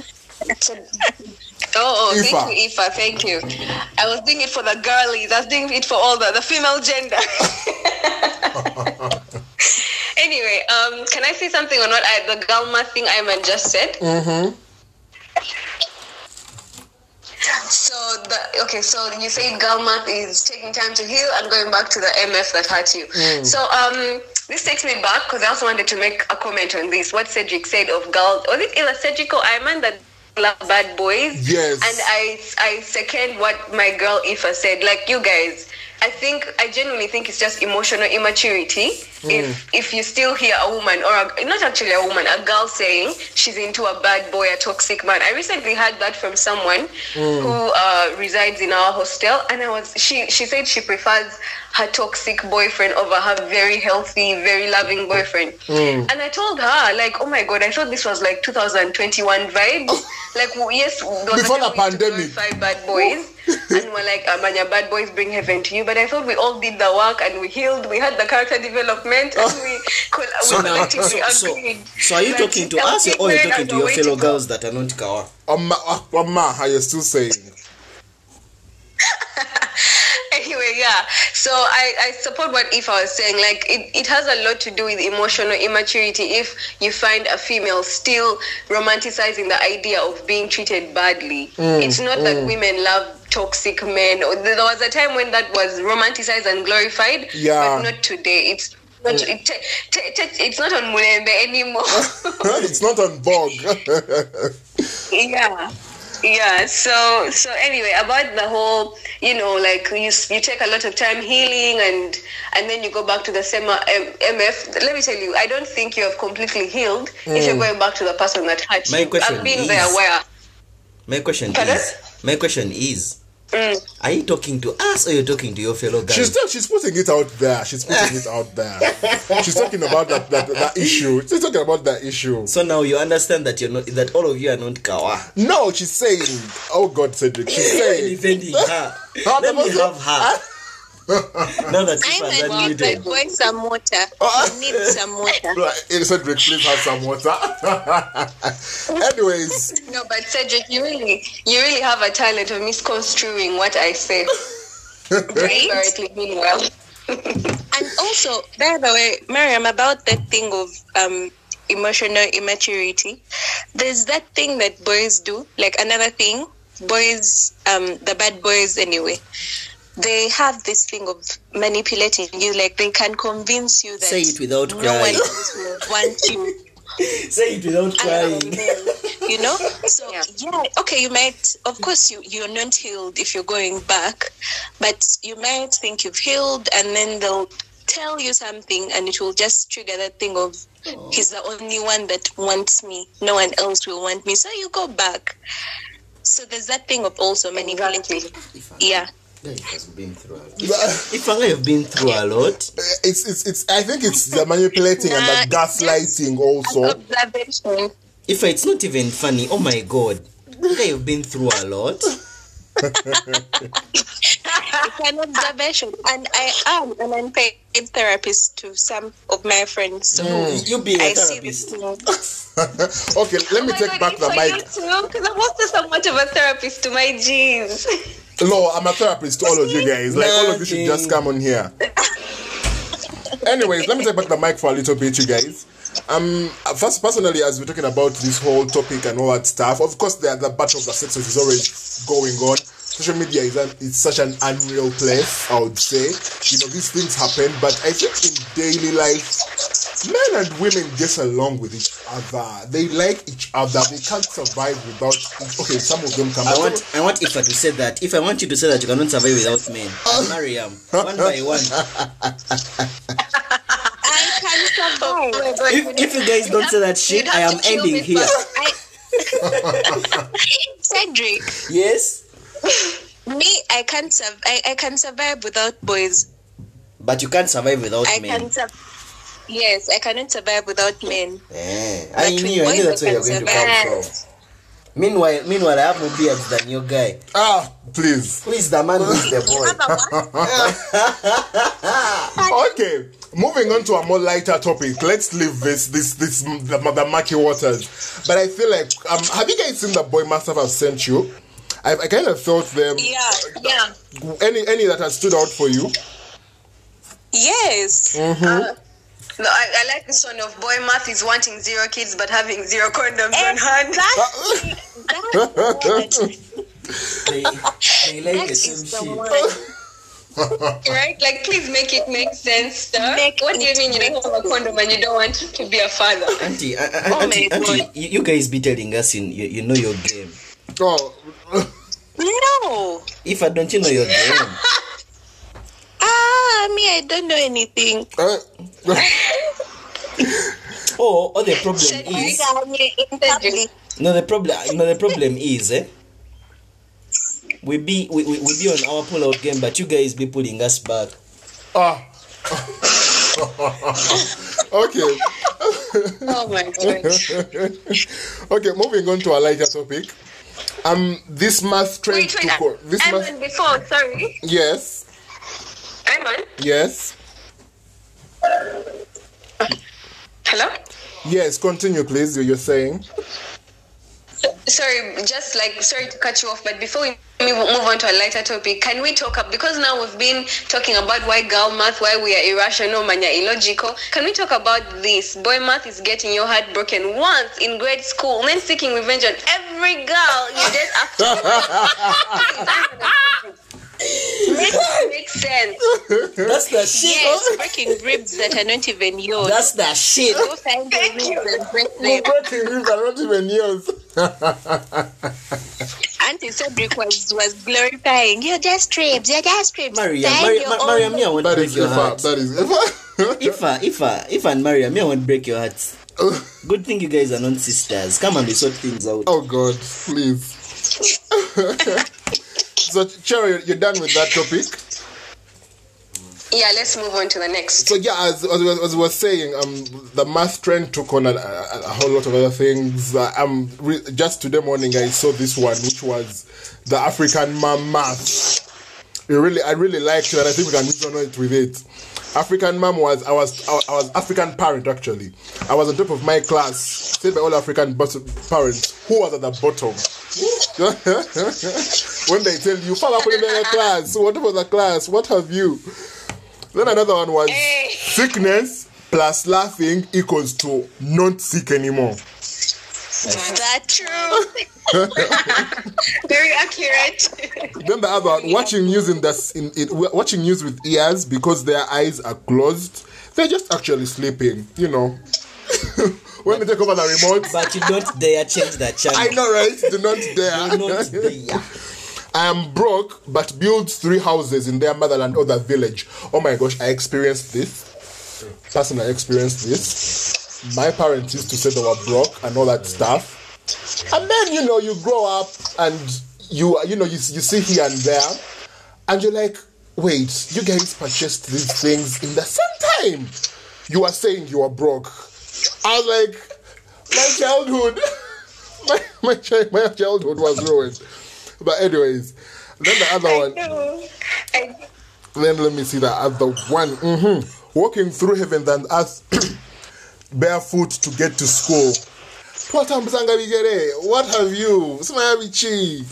[1.76, 2.22] oh, oh Iffah.
[2.22, 2.92] thank you, Iffah.
[2.94, 3.40] Thank you.
[3.98, 5.32] I was doing it for the girlies.
[5.32, 7.16] I was doing it for all the, the female gender.
[10.18, 13.94] anyway, um, can I say something on what I, the Galma thing Iman just said?
[13.96, 14.54] Mm-hmm.
[17.68, 21.90] So the okay, so you say Galma is taking time to heal and going back
[21.90, 23.12] to the MF that hurt you.
[23.44, 26.90] So um, this takes me back because I also wanted to make a comment on
[26.90, 27.14] this.
[27.14, 30.00] What Cedric said of Gal was it either Cedric or Iman that
[30.38, 31.50] love bad boys?
[31.50, 31.80] Yes.
[31.84, 34.84] And I I second what my girl Iffah said.
[34.84, 35.70] Like you guys,
[36.02, 38.92] I think I genuinely think it's just emotional immaturity.
[39.22, 39.30] Hmm.
[39.32, 42.68] If if you still hear a woman or a, not actually a woman, a girl
[42.68, 45.22] saying she's into a bad boy, a toxic man.
[45.22, 47.42] I recently heard that from someone hmm.
[47.42, 51.40] who uh, resides in our hostel, and I was she she said she prefers
[51.74, 55.54] her toxic boyfriend over her very healthy, very loving boyfriend.
[55.68, 56.08] Hmm.
[56.10, 60.06] And I told her like, oh my god, I thought this was like 2021 vibes.
[60.36, 62.32] like yes, Before the pandemic.
[62.32, 63.32] five bad boys.
[63.48, 65.86] and we're like, Amanya, bad boys bring heaven to you.
[65.86, 67.88] But I thought we all did the work and we healed.
[67.90, 69.80] We had the character development and we,
[70.12, 71.48] col- So we now, so, so,
[72.00, 74.48] so are you talking to us or are you talking to your fellow to girls
[74.48, 75.28] that are not kawa?
[75.48, 77.32] Amma, ah, Amma, are you still saying?
[80.36, 81.06] anyway, yeah.
[81.34, 83.36] So I, I support what Iffah was saying.
[83.38, 87.38] Like it, it has a lot to do with emotional immaturity if you find a
[87.38, 91.48] female still romanticizing the idea of being treated badly.
[91.58, 92.48] Mm, it's not that mm.
[92.48, 94.20] women love toxic men.
[94.20, 97.30] There was a time when that was romanticized and glorified.
[97.34, 97.78] Yeah.
[97.78, 98.52] But not today.
[98.52, 99.30] It's not, mm.
[99.30, 99.54] it, t-
[99.92, 101.84] t- t- it's not on Mulembe anymore.
[102.64, 103.52] it's not on Bog.
[105.12, 105.72] yeah
[106.24, 110.84] yeah so so anyway about the whole you know like you you take a lot
[110.86, 112.18] of time healing and
[112.56, 115.48] and then you go back to the same M- mf let me tell you i
[115.48, 117.60] don't think you have completely healed if you're mm.
[117.60, 119.08] going back to the person that hurt My you.
[119.08, 120.20] Question i've been there is- where
[121.08, 121.76] My question Pardon?
[121.76, 124.04] is, my question is, Mm.
[124.04, 126.16] are you talking to us or you're talking to your fellow guys?
[126.16, 127.64] she's she's putting it out there.
[127.64, 128.80] She's putting it out there.
[129.44, 131.22] She's talking about that, that that issue.
[131.22, 132.48] She's talking about that issue.
[132.48, 135.22] so now you understand that you're not that all of you are not kawa.
[135.36, 136.22] No, she's saying,
[136.74, 138.16] oh God, Cedric, she's saying.
[138.16, 138.96] Defending her.
[139.26, 140.38] How Let me have her.
[141.72, 144.04] now that I'm Tifa a need my boy some water.
[144.22, 144.50] Oh.
[144.52, 145.54] I need some water.
[145.58, 147.30] Right, Cedric, please have some water.
[149.14, 153.92] Anyways, no but cedric you really you really have a talent of misconstruing what i
[153.94, 154.28] said
[155.10, 156.62] very correctly meanwhile
[157.08, 161.30] And also, by the way, Mariam, about that thing of um
[161.70, 163.22] emotional immaturity,
[163.74, 166.46] there's that thing that boys do, like another thing,
[166.88, 169.18] boys, um, the bad boys anyway.
[169.98, 174.40] They have this thing of manipulating you, like they can convince you that Say it
[174.40, 175.00] without no crying.
[175.02, 176.60] one else will want you.
[177.30, 178.54] Say it without um, crying.
[179.30, 179.56] you know
[179.86, 180.64] so yeah.
[180.80, 184.32] okay you might of course you you're not healed if you're going back
[184.80, 187.50] but you might think you've healed and then they'll
[187.88, 190.56] tell you something and it will just trigger that thing of
[190.88, 191.10] oh.
[191.14, 194.70] he's the only one that wants me no one else will want me so you
[194.70, 195.38] go back
[196.24, 198.22] so there's that thing of also manipulating
[198.80, 199.08] yeah
[199.46, 200.60] Guy has been through a lot.
[200.60, 203.64] If, if I have been through a lot, eh, it's it's it's.
[203.70, 207.00] I think it's the manipulating and the gaslighting also.
[208.28, 210.20] if it's not even funny, oh my god,
[210.64, 212.02] I have been through a lot.
[212.78, 213.62] it's
[215.06, 217.54] an observation and i am an unpaid
[217.94, 220.70] therapist to some of my friends so mm.
[220.70, 222.58] You being a i see this therapist.
[223.18, 224.54] Okay, let me Oh my take God, back the for mic.
[224.56, 227.88] because I'm also somewhat of a therapist to my G's.
[228.42, 230.16] No, I'm a therapist to all of you guys.
[230.16, 231.72] Like all of you should just come on here.
[233.48, 235.66] Anyways, let me take back the mic for a little bit, you guys.
[236.10, 239.98] Um, first, personally, as we're talking about this whole topic and all that stuff, of
[239.98, 241.64] course, the the battle of the sexes is already
[242.08, 242.58] going on.
[242.58, 245.50] Social media is an, it's such an unreal place.
[245.52, 246.04] I would say,
[246.52, 249.40] you know, these things happen, but I think in daily life,
[250.04, 252.68] men and women get along with each other.
[252.70, 253.82] They like each other.
[253.90, 255.16] They can't survive without.
[255.40, 256.48] Each, okay, some of them can.
[256.48, 258.04] I want I want Iffah to say that.
[258.04, 260.72] If I want you to say that you cannot survive without men, I'll marry him
[260.92, 261.60] one by one.
[264.08, 265.34] I can survive.
[265.74, 268.26] If, if you guys don't say that shit, I am ending here.
[268.58, 268.72] I,
[270.82, 272.24] Cedric, Yes.
[273.28, 274.42] me, I can't survive.
[274.46, 276.28] I, I can survive without boys.
[277.00, 278.40] But you can't survive without I men.
[278.42, 278.68] can sur-
[279.48, 281.40] Yes, I cannot survive without men.
[281.54, 284.32] Eh, I with knew, I knew that's where you're can going to come from.
[284.98, 287.20] Meanwhile, meanwhile, I have more beards than your guy.
[287.36, 288.44] Ah, please.
[288.46, 289.02] Who is the man?
[289.02, 289.66] Who is the boy?
[292.72, 295.02] Okay, moving on to a more lighter topic.
[295.02, 298.24] Let's leave this, this, this, the, the murky waters.
[298.28, 301.32] But I feel like, um, have you guys seen the boy master I've sent you?
[301.84, 302.96] I, I kind of felt them.
[303.00, 303.32] Yeah,
[303.62, 303.94] yeah.
[304.42, 305.90] Any, any that has stood out for you?
[307.34, 308.16] Yes.
[308.18, 308.82] Mm-hmm.
[309.38, 312.64] No, I, I like this one of boy math is wanting zero kids but having
[312.64, 313.90] zero condoms on hand.
[313.90, 314.74] Exactly.
[315.08, 316.38] That's the
[317.28, 319.72] they, they like That the same shit.
[320.92, 321.16] Right?
[321.22, 323.16] Like, please make it make sense, sir.
[323.16, 325.66] Make what do you mean you don't have a condom and you don't want to
[325.70, 326.28] be a father?
[326.44, 329.46] Auntie, uh, uh, Oh auntie, my auntie you, you guys be telling us in, you,
[329.48, 330.30] you know your game.
[330.82, 331.16] Oh,
[332.20, 333.02] No.
[333.24, 334.50] If I don't, you know your game.
[336.02, 338.06] Ah, me, I don't know anything.
[338.18, 338.38] uh,
[340.98, 341.92] Oh, oh, the problem is
[344.00, 345.86] no, the problem, no, the problem is, eh?
[347.64, 350.26] We be we, we, we be on our pull out game, but you guys be
[350.26, 351.10] pulling us back.
[351.76, 352.02] ah.
[354.72, 355.18] okay.
[356.28, 357.06] Oh my god.
[358.52, 360.06] okay, moving on to a lighter topic.
[360.86, 362.42] Um, this math trend Wait, wait.
[362.52, 363.40] to co- this I'm math.
[363.40, 364.40] before, sorry.
[364.44, 365.06] Yes,
[366.08, 367.16] I'm yes,
[370.46, 370.68] Hello?
[371.26, 371.58] yes.
[371.58, 372.38] Continue, please.
[372.38, 373.04] You- You're saying.
[374.68, 378.08] Sorry, just like sorry to cut you off, but before we move move on to
[378.12, 381.72] a lighter topic, can we talk up because now we've been talking about why girl
[381.72, 383.96] math, why we are irrational, mania illogical.
[384.12, 385.36] Can we talk about this?
[385.36, 389.34] Boy math is getting your heart broken once in grade school, then seeking revenge on
[389.50, 391.26] every girl you date after.
[394.00, 395.78] Make it make sense.
[396.36, 397.16] That's the shit.
[397.16, 399.50] Yes, breaking ribs that are not even yours.
[399.50, 400.36] That's the shit.
[400.36, 402.32] Go find the ribs and break You're them.
[402.50, 403.90] breaking ribs are not even yours.
[406.28, 408.42] Auntie Cedric was, was glorifying.
[408.42, 409.96] You're just ribs, you're just ribs.
[409.98, 411.88] Mariam, Find Mariam, your Ma- own Mariam, me I want to That break is your
[411.88, 411.94] Iffah.
[411.94, 412.18] heart.
[412.20, 413.02] That is Iffah.
[413.42, 413.64] If
[414.02, 415.96] I, if I, and Mariam, me I want to break your heart.
[416.68, 418.18] Good thing you guys are not sisters.
[418.20, 419.24] Come and we sort things out.
[419.28, 420.54] oh God, please.
[422.96, 424.66] so, Cherry, you're- done with that topic.
[426.54, 427.88] Yeah, let's move on to the next.
[427.88, 431.26] So yeah, as, as, we- as we were saying, um, the math trend took on
[431.26, 433.16] a, a, a whole lot of other things.
[433.16, 436.46] Uh, um, re- just today morning, I saw this one, which was
[436.86, 438.62] the African mom math.
[439.28, 441.84] It really, I really liked it, and I think we can resonate with it.
[442.36, 445.32] African mom was, I was, I was African parent actually.
[445.70, 449.08] I was on top of my class, said by all African parents.
[449.08, 449.94] Who was at the bottom?
[452.34, 454.16] when they tell you, "Father, put in the class.
[454.18, 455.08] What about the class?
[455.08, 455.80] What have you?"
[456.74, 457.88] Then another one was eh.
[457.90, 462.16] sickness plus laughing equals to not sick anymore.
[463.26, 464.08] That true.
[466.28, 467.30] Very accurate.
[467.88, 471.84] Then the other watching news in the in, in watching news with ears because their
[471.92, 473.06] eyes are closed.
[473.36, 475.18] They're just actually sleeping, you know.
[476.44, 479.20] when they take over the remote, But you don't dare change that channel.
[479.20, 479.78] I know, right?
[479.90, 480.70] Do not dare.
[480.70, 481.22] Do not dare.
[481.32, 481.64] dare.
[482.36, 486.06] I am broke, but builds three houses in their motherland or their village.
[486.34, 488.46] Oh my gosh, I experienced this.
[488.74, 490.45] Personally, I experienced this.
[490.74, 493.42] My parents used to say they were broke and all that stuff.
[494.14, 495.50] And then, you know, you grow up
[495.80, 498.22] and you, you know, you, you see here and there,
[499.08, 499.58] and you're like,
[499.96, 503.28] wait, you guys purchased these things in the same time.
[503.90, 505.08] You are saying you are broke.
[505.86, 506.42] I was like,
[507.16, 508.00] my childhood,
[508.88, 509.36] my, my,
[509.72, 511.00] my childhood was ruined.
[511.62, 512.34] But anyways,
[512.80, 514.10] then the other one.
[514.54, 514.76] I,
[515.36, 516.90] Then let me see the other one.
[516.96, 517.40] hmm
[517.74, 519.22] Walking through heaven and earth
[520.36, 521.94] barefoot to get to school.
[522.70, 523.92] Twatambuzanga bigere.
[524.08, 525.00] What have you?
[525.02, 526.04] Smile bichi.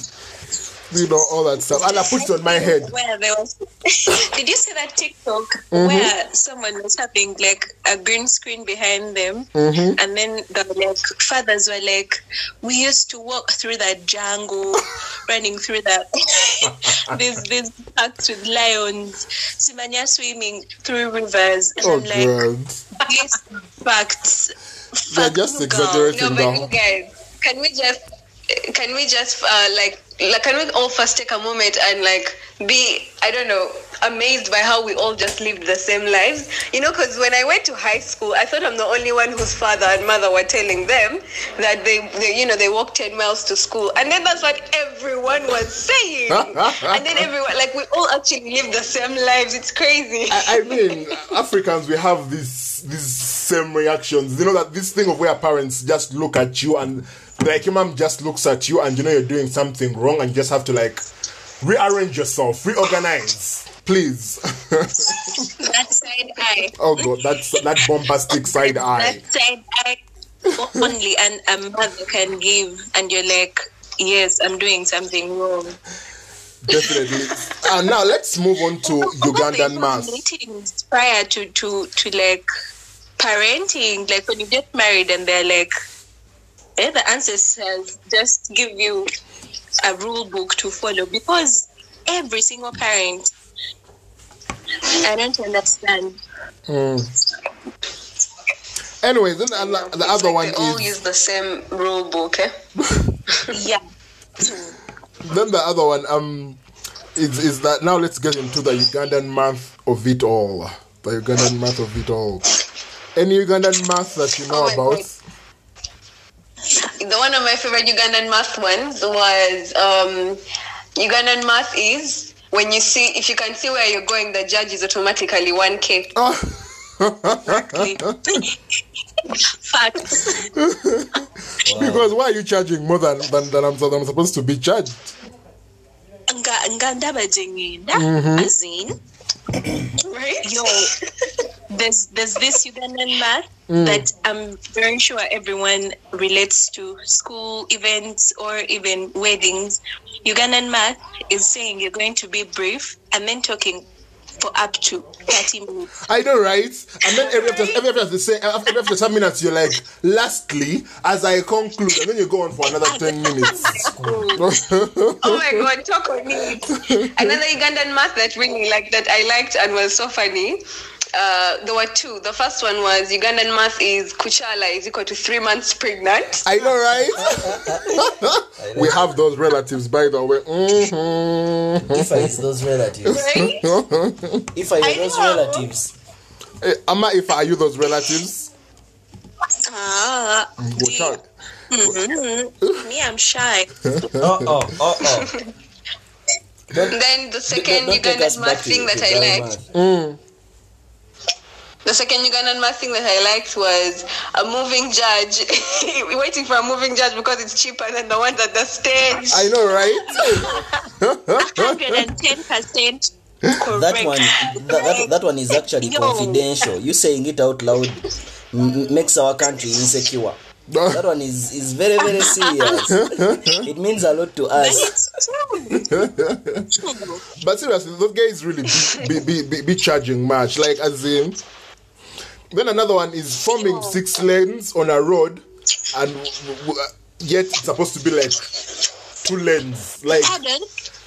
[0.96, 1.82] You know, all that stuff.
[1.88, 2.84] And I put it on my head.
[2.92, 3.54] Where there was,
[4.36, 5.88] did you see that TikTok Mm-hmm.
[5.88, 10.00] where someone was having like a green screen behind them, Mm-hmm.
[10.00, 12.24] and then the like fathers were like,
[12.62, 14.76] "We used to walk through that jungle,
[15.30, 16.08] running through that
[17.18, 19.26] these these parks with lions,
[19.58, 23.10] Simanya swimming through rivers." And Oh, I'm like, God.
[23.10, 23.36] "These
[23.84, 28.02] facts, They're just girl." exaggerating no, but you guys, can we just
[28.74, 30.00] can we just uh, like
[30.32, 33.72] like can we all first take a moment and like be I don't know
[34.06, 36.50] amazed by how we all just lived the same lives.
[36.74, 39.32] You know, because when I went to high school, I thought I'm the only one
[39.32, 41.20] whose father and mother were telling them
[41.58, 43.92] that they, they you know, they walk 10 miles to school.
[43.98, 46.32] And then that's what everyone was saying.
[46.32, 49.54] and then everyone, like, we all actually live the same lives.
[49.54, 50.30] It's crazy.
[50.32, 54.38] I, I mean, Africans, we have this these same reactions.
[54.38, 57.06] You know that this thing of where parents just look at you and
[57.46, 60.30] like your mom just looks at you and you know you're doing something wrong and
[60.30, 61.00] you just have to like
[61.64, 64.40] rearrange yourself, reorganize please.
[64.70, 66.70] that side eye.
[66.80, 69.14] Oh god, that's that bombastic side eye.
[69.14, 69.98] That side eye
[70.76, 73.60] only and a mother can give, and you're like,
[74.00, 75.66] yes, I'm doing something wrong.
[76.66, 77.28] Definitely.
[77.72, 80.12] And now let's move on to Ugandan mass.
[80.12, 82.46] Meetings prior to to to like
[83.18, 85.72] parenting, like when you get married, and they're like,
[86.78, 89.08] eh, the ancestors just give you
[89.86, 91.68] a rule book to follow because
[92.08, 93.32] every single parent
[95.06, 96.16] I don't understand.
[96.68, 97.44] Mm.
[99.04, 100.58] Anyway, then the, the other like one we is.
[100.58, 102.50] all use the same rule book, eh?
[103.64, 103.80] yeah.
[105.34, 106.58] Then the other one um
[107.16, 110.70] is is that now let's get into the Ugandan month of it all.
[111.04, 112.42] The Ugandan month of it all.
[113.16, 114.98] Any Ugandan math that you know oh about?
[114.98, 115.06] God.
[116.64, 120.38] The one of my favorite Ugandan math ones was um,
[120.96, 124.72] Ugandan math is when you see if you can see where you're going, the judge
[124.72, 126.12] is automatically one k.
[126.16, 126.32] Oh.
[127.02, 127.98] exactly.
[129.62, 130.50] Facts.
[130.56, 130.68] wow.
[131.80, 134.58] Because why are you charging more than than, than I'm, than I'm supposed to be
[134.58, 134.94] charged?
[137.88, 138.40] Mm-hmm.
[138.40, 139.00] As in,
[140.14, 140.46] right?
[140.52, 140.64] Yo,
[141.78, 143.86] there's there's this Ugandan math mm.
[143.86, 149.82] that I'm very sure everyone relates to school events or even weddings.
[150.26, 150.98] Ugandan math
[151.30, 153.86] is saying you're going to be brief and then talking
[154.40, 156.06] for up to 30 minutes.
[156.10, 156.74] I know, right?
[157.06, 159.72] And then every after, every after, the same, every after 10 minutes, you're like,
[160.02, 163.64] lastly, as I conclude, and then you go on for another 10 minutes.
[164.00, 166.64] oh my god, talk on it.
[167.20, 170.62] Another Ugandan math that really like that I liked and was so funny
[171.16, 172.20] uh, there were two.
[172.24, 176.44] The first one was Ugandan math is Kuchala is equal to three months pregnant.
[176.46, 177.10] I know, right?
[178.78, 180.40] we have those relatives, by the way.
[180.40, 181.92] Mm-hmm.
[181.94, 183.16] If I use those relatives.
[183.36, 183.60] Right?
[184.56, 186.00] if I use those relatives.
[186.62, 188.56] Hey, eh, Amma, if I you those relatives.
[189.72, 190.50] Ah.
[190.58, 191.28] Watch out.
[191.70, 192.90] Mm-hmm.
[192.90, 193.66] Me, I'm shy.
[193.86, 195.26] oh, oh, oh, oh.
[196.74, 200.33] then the 2nd Ugandan math thing that I like.
[201.84, 204.06] The second Ugandan math thing that I liked was
[204.36, 205.44] a moving judge.
[206.18, 209.30] waiting for a moving judge because it's cheaper than the ones at the stage.
[209.36, 210.00] I know, right?
[211.00, 213.12] 110%.
[213.44, 213.44] Correct.
[213.44, 216.00] That one, that, that, that one is actually Yo.
[216.00, 216.80] confidential.
[216.80, 217.90] You saying it out loud
[218.54, 220.32] m- makes our country insecure.
[220.70, 222.90] that one is, is very very serious.
[223.68, 225.10] it means a lot to us.
[227.44, 228.64] but seriously, those guys really
[229.10, 230.58] be, be, be, be charging much.
[230.58, 231.34] Like as in
[232.54, 235.42] then another one is forming six lanes on a road,
[235.98, 236.12] and
[237.20, 238.32] yet it's supposed to be like
[239.24, 240.04] two lanes.
[240.06, 240.24] Like,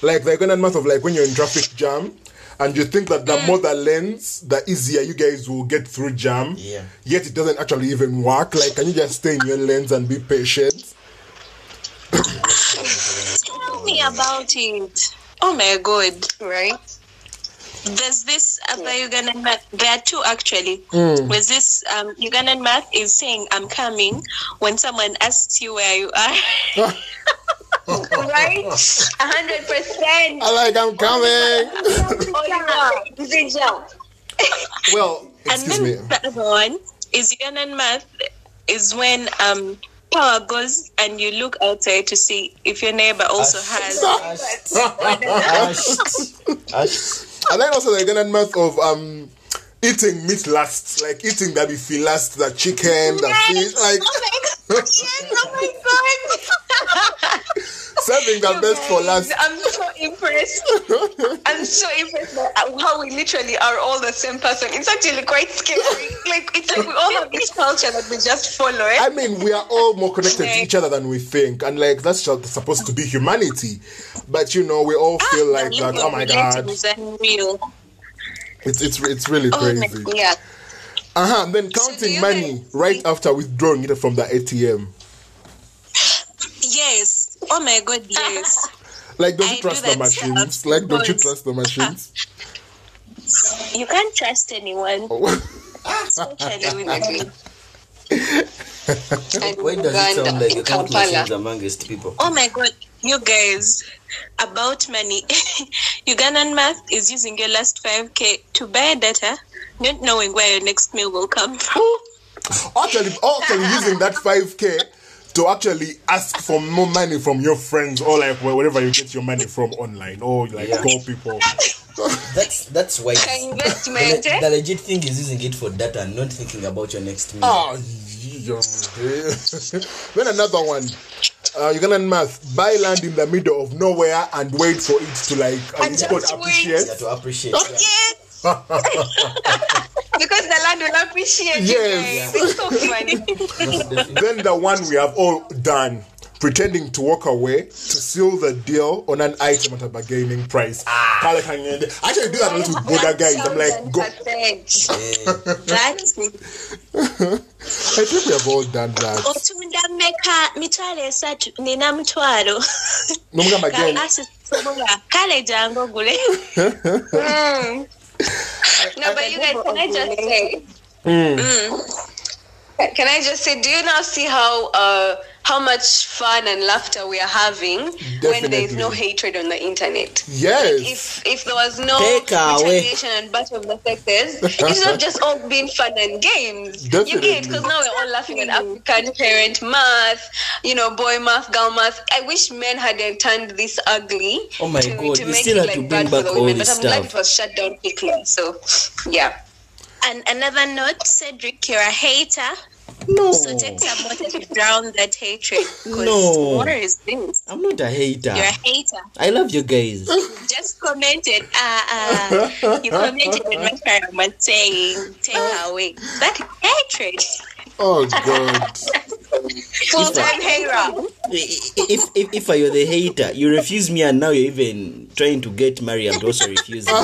[0.01, 2.13] like the equivalent math of like when you're in traffic jam,
[2.59, 3.47] and you think that the mm.
[3.47, 6.55] more the lanes, the easier you guys will get through jam.
[6.57, 6.83] Yeah.
[7.03, 8.55] Yet it doesn't actually even work.
[8.55, 10.95] Like, can you just stay in your lanes and be patient?
[12.11, 15.15] Tell me about it.
[15.41, 16.97] Oh my god, right?
[17.95, 19.69] There's this other Ugandan math.
[19.71, 20.77] There are two actually.
[20.91, 21.29] Mm.
[21.29, 24.23] With this um, Ugandan math is saying I'm coming
[24.59, 26.35] when someone asks you where you are.
[27.87, 28.65] right?
[29.19, 30.43] Hundred percent.
[30.43, 31.69] I like I'm coming.
[32.35, 33.81] oh, yeah.
[34.93, 35.93] well, excuse and then me.
[36.07, 36.77] the other one
[37.11, 38.05] is Ugandan math
[38.67, 39.77] is when um
[40.11, 44.01] power goes and you look outside to see if your neighbor also has.
[47.51, 49.29] And then also the Ghanaian myth of um
[49.81, 53.47] eating meat last, like eating that beef last, the chicken, the yes.
[53.47, 53.99] fish, like.
[54.03, 54.83] Oh my god!
[54.85, 55.25] Yes!
[55.33, 55.67] Oh my
[57.23, 57.63] god!
[57.99, 59.31] Saving the best for last.
[59.39, 60.63] I'm so impressed.
[61.45, 64.69] I'm so impressed by how we literally are all the same person.
[64.71, 65.81] It's actually quite scary.
[66.29, 68.85] Like it's like we all have this culture that we just follow.
[68.85, 68.97] Eh?
[68.99, 72.01] I mean, we are all more connected to each other than we think, and like
[72.01, 73.79] that's just supposed to be humanity.
[74.29, 75.95] But you know, we all ah, feel like that.
[75.97, 76.69] Oh my god!
[78.63, 80.03] It's it's it's really oh crazy.
[80.13, 80.33] yeah.
[81.15, 81.51] Uh huh.
[81.51, 84.87] Then counting so money right after withdrawing it from the ATM.
[86.61, 87.16] Yes.
[87.49, 88.69] Oh my god, yes.
[89.19, 90.65] Like, don't you trust the machines?
[90.65, 92.13] Like, don't you trust the machines?
[93.73, 95.07] You can't trust anyone.
[95.09, 95.25] Oh.
[96.05, 96.87] Especially with
[98.09, 102.15] and Why does it sound like account machines amongst people?
[102.19, 102.71] Oh my god,
[103.01, 103.83] you guys,
[104.39, 105.23] about money.
[106.07, 109.37] Ugandan math is using your last 5k to buy data,
[109.79, 111.81] not knowing where your next meal will come from.
[112.77, 114.83] actually, actually using that 5k
[115.37, 119.21] to actually ask for more money from your friends or like wherever you get your
[119.21, 120.81] money from online or like yeah.
[120.81, 121.37] call people.
[122.33, 124.23] that's that's why investment.
[124.23, 127.35] The, the, legit thing is using it for data and not thinking about your next
[127.35, 127.43] meal.
[127.45, 127.77] Oh,
[128.23, 128.61] yeah.
[130.15, 130.83] then another one.
[131.59, 135.15] Uh, you're gonna math buy land in the middle of nowhere and wait for it
[135.27, 136.87] to like uh, appreciate.
[136.87, 137.53] Yeah, to appreciate.
[138.43, 139.83] Yeah.
[140.27, 142.33] Because the land will appreciate yes.
[142.33, 142.47] you.
[142.49, 142.69] So
[144.21, 146.03] then the one we have all done
[146.39, 150.83] pretending to walk away to seal the deal on an item at a bargaining price.
[150.87, 151.19] Ah.
[151.23, 151.79] I actually
[152.29, 153.35] do that a little with Boda guys.
[153.39, 154.01] I'm like, go.
[154.01, 154.05] I
[158.05, 159.25] think we have all done that.
[159.25, 162.63] otunda mmeka mitwalo esatu nina mutwalo
[163.33, 163.99] nomugamba again
[165.09, 166.19] kale jangu ogule
[168.97, 170.63] no but you guys can i just say
[171.05, 171.37] Mm.
[171.37, 171.79] mm.
[172.95, 175.15] can i just say do you now see how uh
[175.47, 177.79] how much fun and laughter we are having
[178.21, 180.21] when there is no hatred on the internet.
[180.27, 180.65] Yes.
[180.65, 182.83] Like if if there was no Take away.
[182.83, 186.83] retaliation and battle of the sexes, it's not just all being fun and games.
[186.83, 187.21] You Definitely.
[187.21, 190.29] get because now we're all laughing at African parent math,
[190.65, 192.01] you know, boy math, girl math.
[192.11, 194.49] I wish men hadn't turned this ugly.
[194.59, 196.11] Oh my to, God, to you make still it have to like bring bad for
[196.11, 198.11] back the all women, but this I'm glad it was shut down quickly.
[198.25, 198.59] So
[199.09, 199.39] yeah.
[200.03, 202.51] and another note cedric you're a hater
[203.09, 203.31] No.
[203.31, 206.55] so take some water to drown that hatred No.
[206.57, 208.35] water is this I'm not a hater.
[208.35, 210.07] you're a hater I love you guys.
[210.47, 212.49] just commented uh, uh,
[212.83, 217.23] you commented on my paradigm saying take her away that hatred
[217.79, 218.77] Oh God.
[219.91, 224.51] full-time hater if, if if I were the hater, you refuse me and now you're
[224.51, 226.95] even trying to get married and also refusing.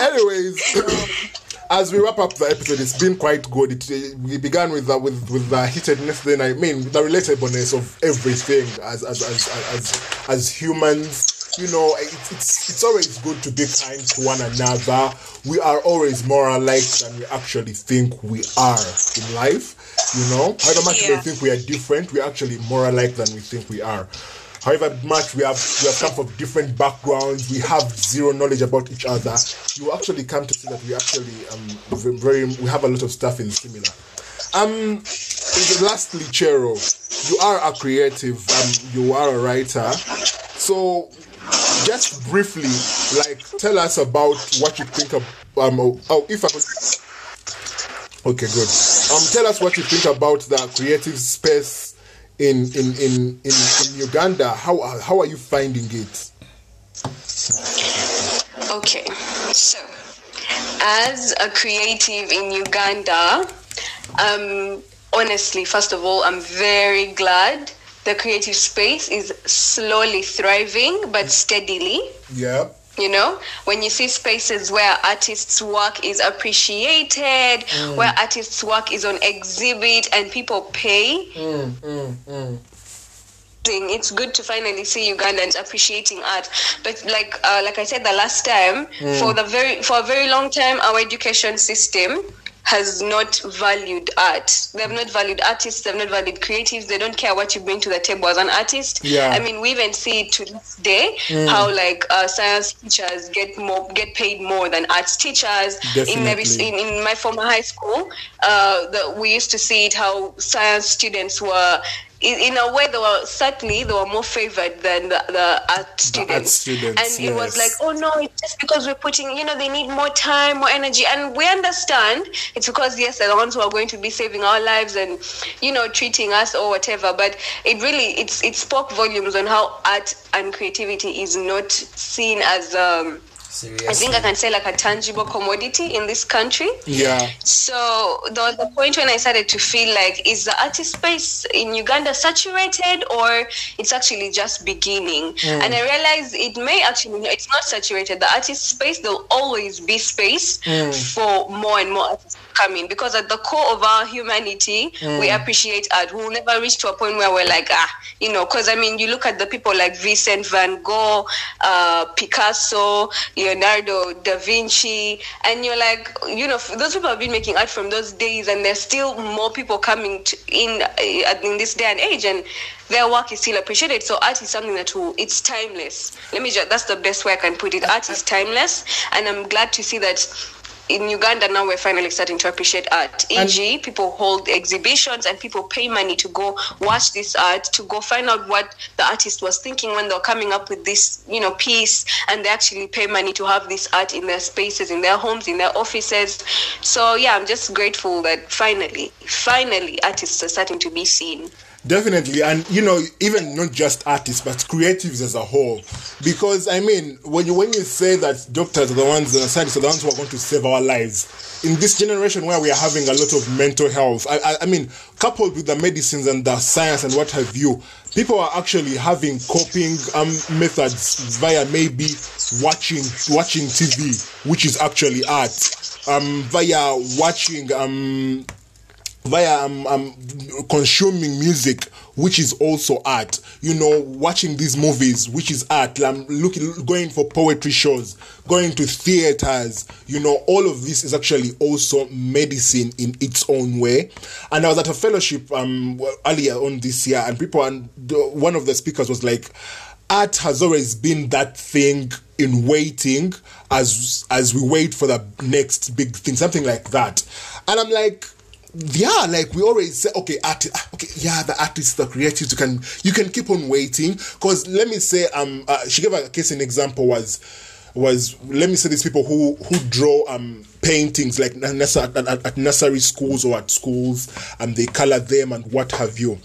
[0.00, 0.74] Anyways,
[1.70, 3.72] as we wrap up the episode, it's been quite good.
[3.90, 7.98] It, we began with the, with with the heatedness, then I mean the relatableness of
[8.02, 11.30] everything as as as as, as humans.
[11.56, 15.14] You know, it's, it's it's always good to be kind to one another.
[15.48, 18.78] We are always more alike than we actually think we are
[19.16, 19.76] in life.
[20.16, 21.20] You know, however much Yeah.
[21.20, 24.08] think we are different, we're actually more alike than we think we are.
[24.64, 28.90] However much we have we have come from different backgrounds, we have zero knowledge about
[28.90, 29.36] each other.
[29.74, 33.10] You actually come to see that we actually um very we have a lot of
[33.10, 33.84] stuff in similar.
[34.54, 35.02] Um,
[35.84, 36.78] lastly, Chero,
[37.28, 38.38] you are a creative.
[38.50, 39.90] Um, you are a writer.
[39.92, 41.10] So,
[41.84, 42.70] just briefly,
[43.18, 45.22] like, tell us about what you think of.
[45.58, 46.64] Um, oh, oh, if I could.
[48.32, 48.68] Okay, good.
[49.12, 51.93] Um, tell us what you think about the creative space
[52.38, 54.50] in in in in, in Uganda.
[54.50, 56.30] How are- how are you finding it?
[58.70, 59.04] Okay,
[59.52, 59.78] so
[60.82, 63.46] as a creative in Uganda,
[64.18, 64.82] um,
[65.12, 67.70] honestly, first of all, I'm very glad
[68.04, 72.00] the creative space is slowly thriving but steadily.
[72.34, 72.68] Yeah.
[72.96, 77.96] You know, when you see spaces where artists' work is appreciated, mm.
[77.96, 82.58] where artists' work is on exhibit and people pay, mm, mm,
[83.64, 83.90] thing.
[83.90, 86.48] It's good to finally see Ugandans appreciating art.
[86.84, 88.86] But like uh, like I said the last time,
[89.18, 92.20] for the very for a very long time, our education system
[92.64, 94.68] has not valued art.
[94.72, 95.82] They have not valued artists.
[95.82, 96.86] They have not valued creatives.
[96.88, 99.04] They don't care what you bring to the table as an artist.
[99.04, 99.30] Yeah.
[99.32, 101.16] I mean, we even see it to this day
[101.48, 105.78] how like uh, science teachers get more get paid more than arts teachers.
[105.96, 106.68] In maybe Definitely.
[106.68, 108.08] in, in my former high school,
[108.42, 111.82] uh, the, we used to see it how science students were.
[112.24, 116.00] In, in a way, they were certainly they were more favored than the, the art
[116.00, 116.52] students.
[116.52, 119.68] students, and it was like, oh no, it's just because we're putting, you know, they
[119.68, 123.60] need more time, more energy, and we understand it's because yes, they're the ones who
[123.60, 125.18] are going to be saving our lives and,
[125.60, 127.12] you know, treating us or whatever.
[127.16, 132.40] But it really, it's it spoke volumes on how art and creativity is not seen
[132.42, 133.20] as um
[133.54, 133.88] Seriously.
[133.88, 136.68] I think I can say like a tangible commodity in this country.
[136.86, 137.30] Yeah.
[137.44, 141.46] So there was a point when I started to feel like, is the artist space
[141.54, 143.46] in Uganda saturated or
[143.78, 145.36] it's actually just beginning?
[145.44, 148.18] And I realized it may actually, it's not saturated.
[148.18, 150.58] The artist space, there'll always be space
[151.14, 154.92] for more and more artists to come in because at the core of our humanity,
[155.20, 156.12] we appreciate art.
[156.12, 158.98] We'll never reach to a point where we're like, ah, you know, because I mean,
[158.98, 161.26] you look at the people like Vincent van Gogh,
[161.60, 163.10] uh, Picasso,
[163.44, 167.90] Leonardo da Vinci, and you're like, you know, those people have been making art from
[167.90, 172.00] those days, and there's still more people coming to, in uh, in this day and
[172.00, 172.42] age, and
[172.88, 174.02] their work is still appreciated.
[174.02, 176.16] So art is something that will, it's timeless.
[176.32, 177.84] Let me just, that's the best way I can put it.
[177.88, 180.18] Art is timeless, and I'm glad to see that
[180.88, 183.24] in Uganda now we're finally starting to appreciate art.
[183.30, 188.00] E.g., people hold exhibitions and people pay money to go watch this art, to go
[188.00, 191.40] find out what the artist was thinking when they were coming up with this, you
[191.40, 195.00] know, piece, and they actually pay money to have this art in their spaces, in
[195.00, 196.42] their homes, in their offices.
[196.82, 201.50] So yeah, I'm just grateful that finally, finally, artists are starting to be seen.
[201.86, 205.82] Definitely, and you know, even not just artists, but creatives as a whole.
[206.24, 209.76] Because I mean, when you when you say that doctors are the ones, uh, scientists
[209.76, 212.70] are the ones who are going to save our lives, in this generation where we
[212.70, 216.26] are having a lot of mental health, I, I, I mean, coupled with the medicines
[216.26, 217.82] and the science and what have you,
[218.14, 220.28] people are actually having coping um,
[220.58, 222.06] methods via maybe
[222.62, 225.52] watching watching TV, which is actually art,
[226.08, 228.46] um, via watching um
[229.24, 230.14] via um, um,
[230.68, 231.84] consuming music
[232.16, 233.40] which is also art.
[233.60, 236.00] You know watching these movies which is art.
[236.02, 238.16] I'm looking going for poetry shows
[238.46, 239.88] going to theaters.
[240.06, 244.10] You know all of this is actually also medicine in its own way.
[244.52, 247.88] And i was at a fellowship um earlier on this year and people and
[248.32, 249.50] one of the speakers was like
[250.10, 253.32] art has always been that thing in waiting
[253.70, 257.24] as as we wait for the next big thing something like that.
[257.66, 258.26] And i'm like
[258.74, 262.80] yeah, like we always say, okay, art, okay, yeah, the artists, the creatives, you can
[263.04, 264.12] you can keep on waiting.
[264.12, 267.40] Because let me say, um, uh, she gave a case an example was
[267.94, 272.98] was let me say these people who who draw um paintings like at, at nursery
[272.98, 276.38] schools or at schools and they color them and what have you,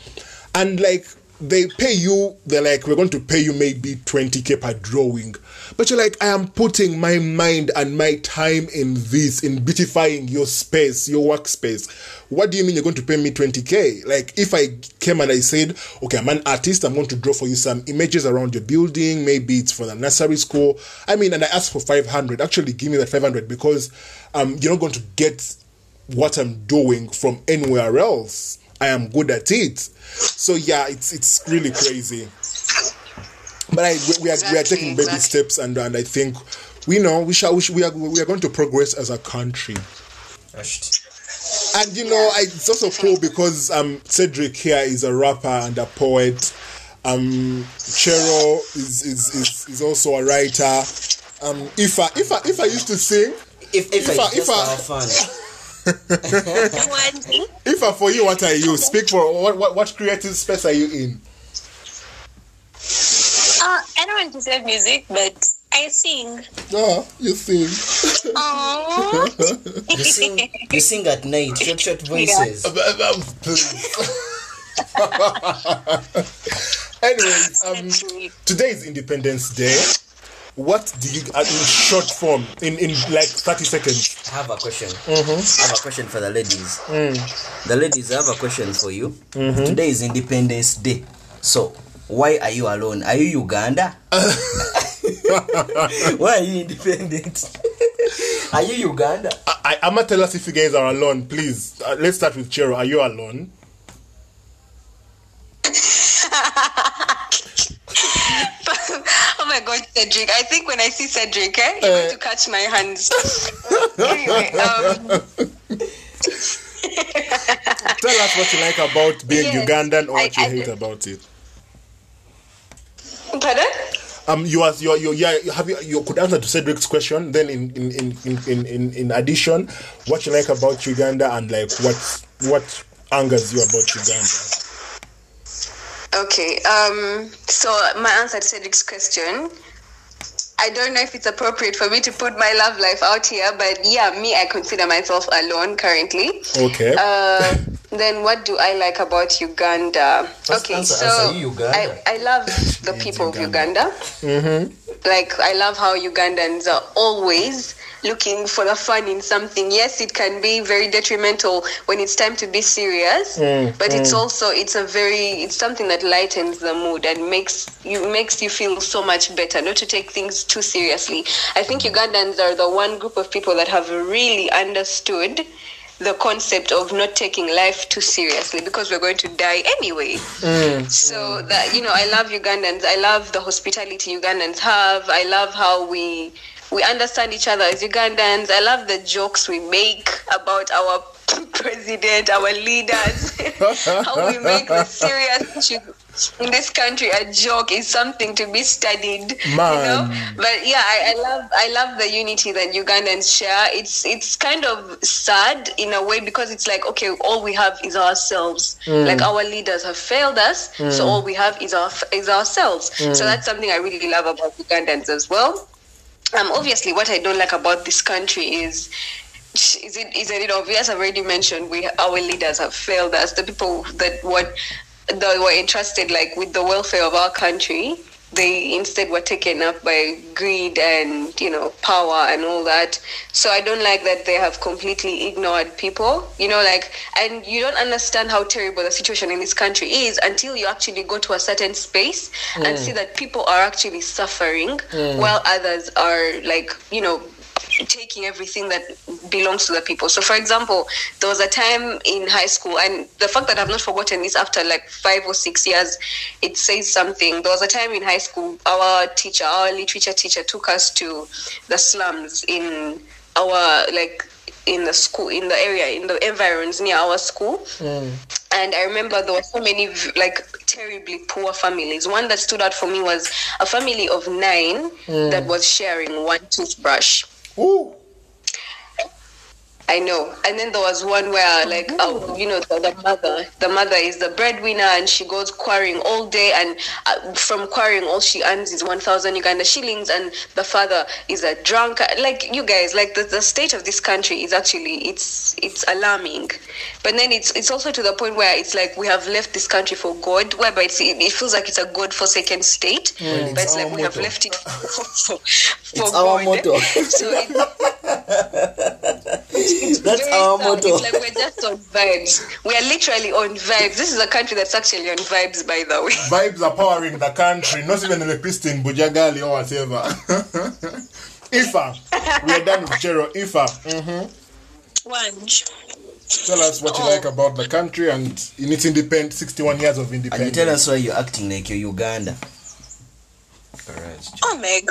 [0.54, 1.06] and like
[1.42, 5.36] they pay you, they're like, we're going to pay you maybe 20k per drawing.
[5.78, 10.28] But you're like, I am putting my mind and my time in this, in beautifying
[10.28, 11.90] your space, your workspace.
[12.30, 14.06] What do you mean you're going to pay me 20k?
[14.06, 17.34] Like, if I came and I said, okay, I'm an artist, I'm going to draw
[17.34, 20.78] for you some images around your building, maybe it's for the nursery school.
[21.08, 23.92] I mean, and I asked for 500, actually give me that 500 because
[24.34, 25.56] um, you're not going to get
[26.08, 28.60] what I'm doing from anywhere else.
[28.82, 29.90] I am good at it.
[30.16, 32.28] So yeah, it's it's really crazy.
[33.74, 35.20] But I, we, we are we are taking baby exactly.
[35.20, 36.36] steps, and and I think
[36.88, 39.18] we know we shall we, shall, we are we are going to progress as a
[39.20, 39.76] country.
[41.78, 45.78] And you know, I, it's also cool because um Cedric here is a rapper and
[45.78, 46.54] a poet.
[47.06, 50.84] Um, Chero is is, is is also a writer.
[51.42, 53.34] Um, if I if I if I used to sing,
[53.72, 55.49] If if, If I, I- just
[55.86, 57.46] if I- for fun.
[57.66, 58.78] if I for you, what are you?
[58.78, 61.22] Speak for what what what creative space are you in?
[63.62, 66.40] Uh, I don't want to say music, but I sing.
[66.74, 67.68] Oh, you sing.
[68.34, 69.98] Aww.
[69.98, 70.40] You sing
[70.72, 72.66] you sing at night, short short voices.
[77.02, 77.90] Anyways, um,
[78.46, 79.76] today is Independence Day.
[80.60, 84.30] What do you, uh, in short form, in, in like 30 seconds?
[84.30, 84.90] I have a question.
[85.08, 86.80] I have a question for the ladies.
[87.66, 89.16] The ladies, I have a question for you.
[89.32, 91.06] Today is Independence Day.
[91.40, 91.70] So,
[92.10, 93.04] why are you alone?
[93.04, 93.96] Are you Uganda?
[96.20, 97.58] why are you independent?
[98.54, 99.32] are you Uganda?
[99.48, 101.82] I, I, I'm gonna tell us if you guys are alone, please.
[101.82, 102.76] Uh, let's start with Chero.
[102.76, 103.54] Are you alone?
[109.39, 110.30] oh my god, Cedric.
[110.32, 113.10] I think when I see Cedric, eh, you're going to catch my hands.
[114.00, 115.22] anyway, um,
[118.02, 120.68] Tell us what you like about being Yes, Ugandan or what I- you I- hate
[120.68, 121.20] about it.
[123.42, 123.66] pardon?
[124.28, 125.38] Um, you are you you yeah.
[125.44, 127.32] You have you, you could answer to Cedric's question.
[127.32, 129.68] Then in in, in, in, in, in in addition,
[130.08, 134.69] what you like about Uganda and like what what angers you about Uganda.
[136.16, 136.58] Okay.
[136.64, 137.30] Um.
[137.48, 137.70] So
[138.02, 139.50] my answer to Cedric's question.
[140.62, 143.50] I don't know if it's appropriate for me to put my love life out here,
[143.58, 146.42] but yeah, me, I consider myself alone currently.
[146.58, 146.96] Okay.
[147.00, 147.56] Uh,
[147.92, 150.30] then what do I like about Uganda?
[150.44, 151.78] First okay, answer, so answer you, Uganda.
[151.78, 152.46] I, I love
[152.84, 153.92] the people of Uganda.
[155.06, 159.72] Like I love how Ugandans are always looking for the fun in something.
[159.72, 164.14] Yes, it can be very detrimental when it's time to be serious, Mm, but it's
[164.14, 168.50] also it's a very it's something that lightens the mood and makes you makes you
[168.50, 169.62] feel so much better.
[169.62, 171.26] Not to take things too seriously.
[171.56, 175.42] I think Ugandans are the one group of people that have really understood
[176.00, 180.16] the concept of not taking life too seriously because we're going to die anyway.
[180.16, 180.90] Mm.
[180.90, 182.84] So that you know, I love Ugandans.
[182.86, 185.04] I love the hospitality Ugandans have.
[185.08, 186.32] I love how we
[186.72, 188.50] we understand each other as Ugandans.
[188.50, 191.04] I love the jokes we make about our
[191.54, 193.36] president, our leaders,
[194.06, 195.72] how we make the serious
[196.40, 199.36] in this country a joke is something to be studied.
[199.46, 200.02] You know?
[200.36, 203.68] But yeah, I, I love I love the unity that Ugandans share.
[203.72, 207.80] It's it's kind of sad in a way because it's like okay, all we have
[207.84, 208.78] is ourselves.
[208.86, 209.06] Mm.
[209.06, 211.06] Like our leaders have failed us, so mm.
[211.06, 212.92] all we have is our is ourselves.
[212.98, 213.16] Mm.
[213.16, 215.68] So that's something I really love about Ugandans as well.
[216.38, 218.90] Um, obviously, what I don't like about this country is
[219.56, 220.90] is it is it obvious?
[220.90, 223.34] I've already mentioned we our leaders have failed us.
[223.34, 224.54] The people that what
[225.16, 227.96] that were entrusted like with the welfare of our country,
[228.34, 233.02] they instead were taken up by greed and you know power and all that.
[233.32, 236.28] So I don't like that they have completely ignored people.
[236.38, 240.20] You know, like and you don't understand how terrible the situation in this country is
[240.24, 242.78] until you actually go to a certain space and mm.
[242.78, 245.18] see that people are actually suffering mm.
[245.18, 247.22] while others are like you know
[247.88, 248.82] taking everything that
[249.30, 250.10] belongs to the people.
[250.10, 250.88] So, for example,
[251.20, 254.36] there was a time in high school, and the fact that I've not forgotten this
[254.36, 255.98] after like five or six years,
[256.42, 257.42] it says something.
[257.42, 261.28] There was a time in high school, our teacher, our literature teacher, took us to
[261.68, 263.00] the slums in
[263.36, 264.26] our like
[264.66, 267.58] in the school in the area in the environs near our school.
[267.78, 268.10] Hmm.
[268.52, 272.08] And i remember there were so many like terribly poor families.
[272.08, 275.30] One that stood out for me was a family of nine hmm.
[275.30, 277.26] that was sharing one toothbrush
[277.60, 277.99] Ooh.
[279.90, 280.32] I know.
[280.48, 283.96] And then there was one where, like, oh, you know, the, the mother, the mother
[283.96, 286.78] is the breadwinner, and she goes quarrying all day, and
[287.08, 291.44] uh, from quarrying, all she earns is one thousand Uganda shillings, and the father is
[291.44, 292.02] a drunk.
[292.20, 296.52] Like you guys, like the, the state of this country is actually it's it's alarming.
[297.04, 299.68] But then it's it's also to the point where it's like we have left this
[299.68, 303.26] country for God, whereby it's, it, it feels like it's a God forsaken state, but
[303.26, 306.46] it's it's like our we have left it for, for, for God.
[306.46, 306.78] motto.
[306.78, 307.80] So it's,
[310.04, 310.68] That's very our sad.
[310.68, 310.88] motto.
[310.90, 312.66] It's like we're just on vibes.
[312.66, 313.98] We are literally on vibes.
[313.98, 316.12] This is a country that's actually on vibes, by the way.
[316.30, 320.02] Vibes are powering the country, not even electricity in Bujagali or whatever.
[321.52, 323.32] Iffah, we are done with Chero.
[323.34, 325.10] Iffah, mm-hmm.
[325.10, 326.46] Wanj.
[326.46, 327.10] tell us what you oh.
[327.10, 330.48] like about the country and in its independent 61 years of independence.
[330.48, 332.36] And you tell us why you're acting like you're Uganda.
[333.90, 334.30] Alright.
[334.44, 334.90] Oh, Meg.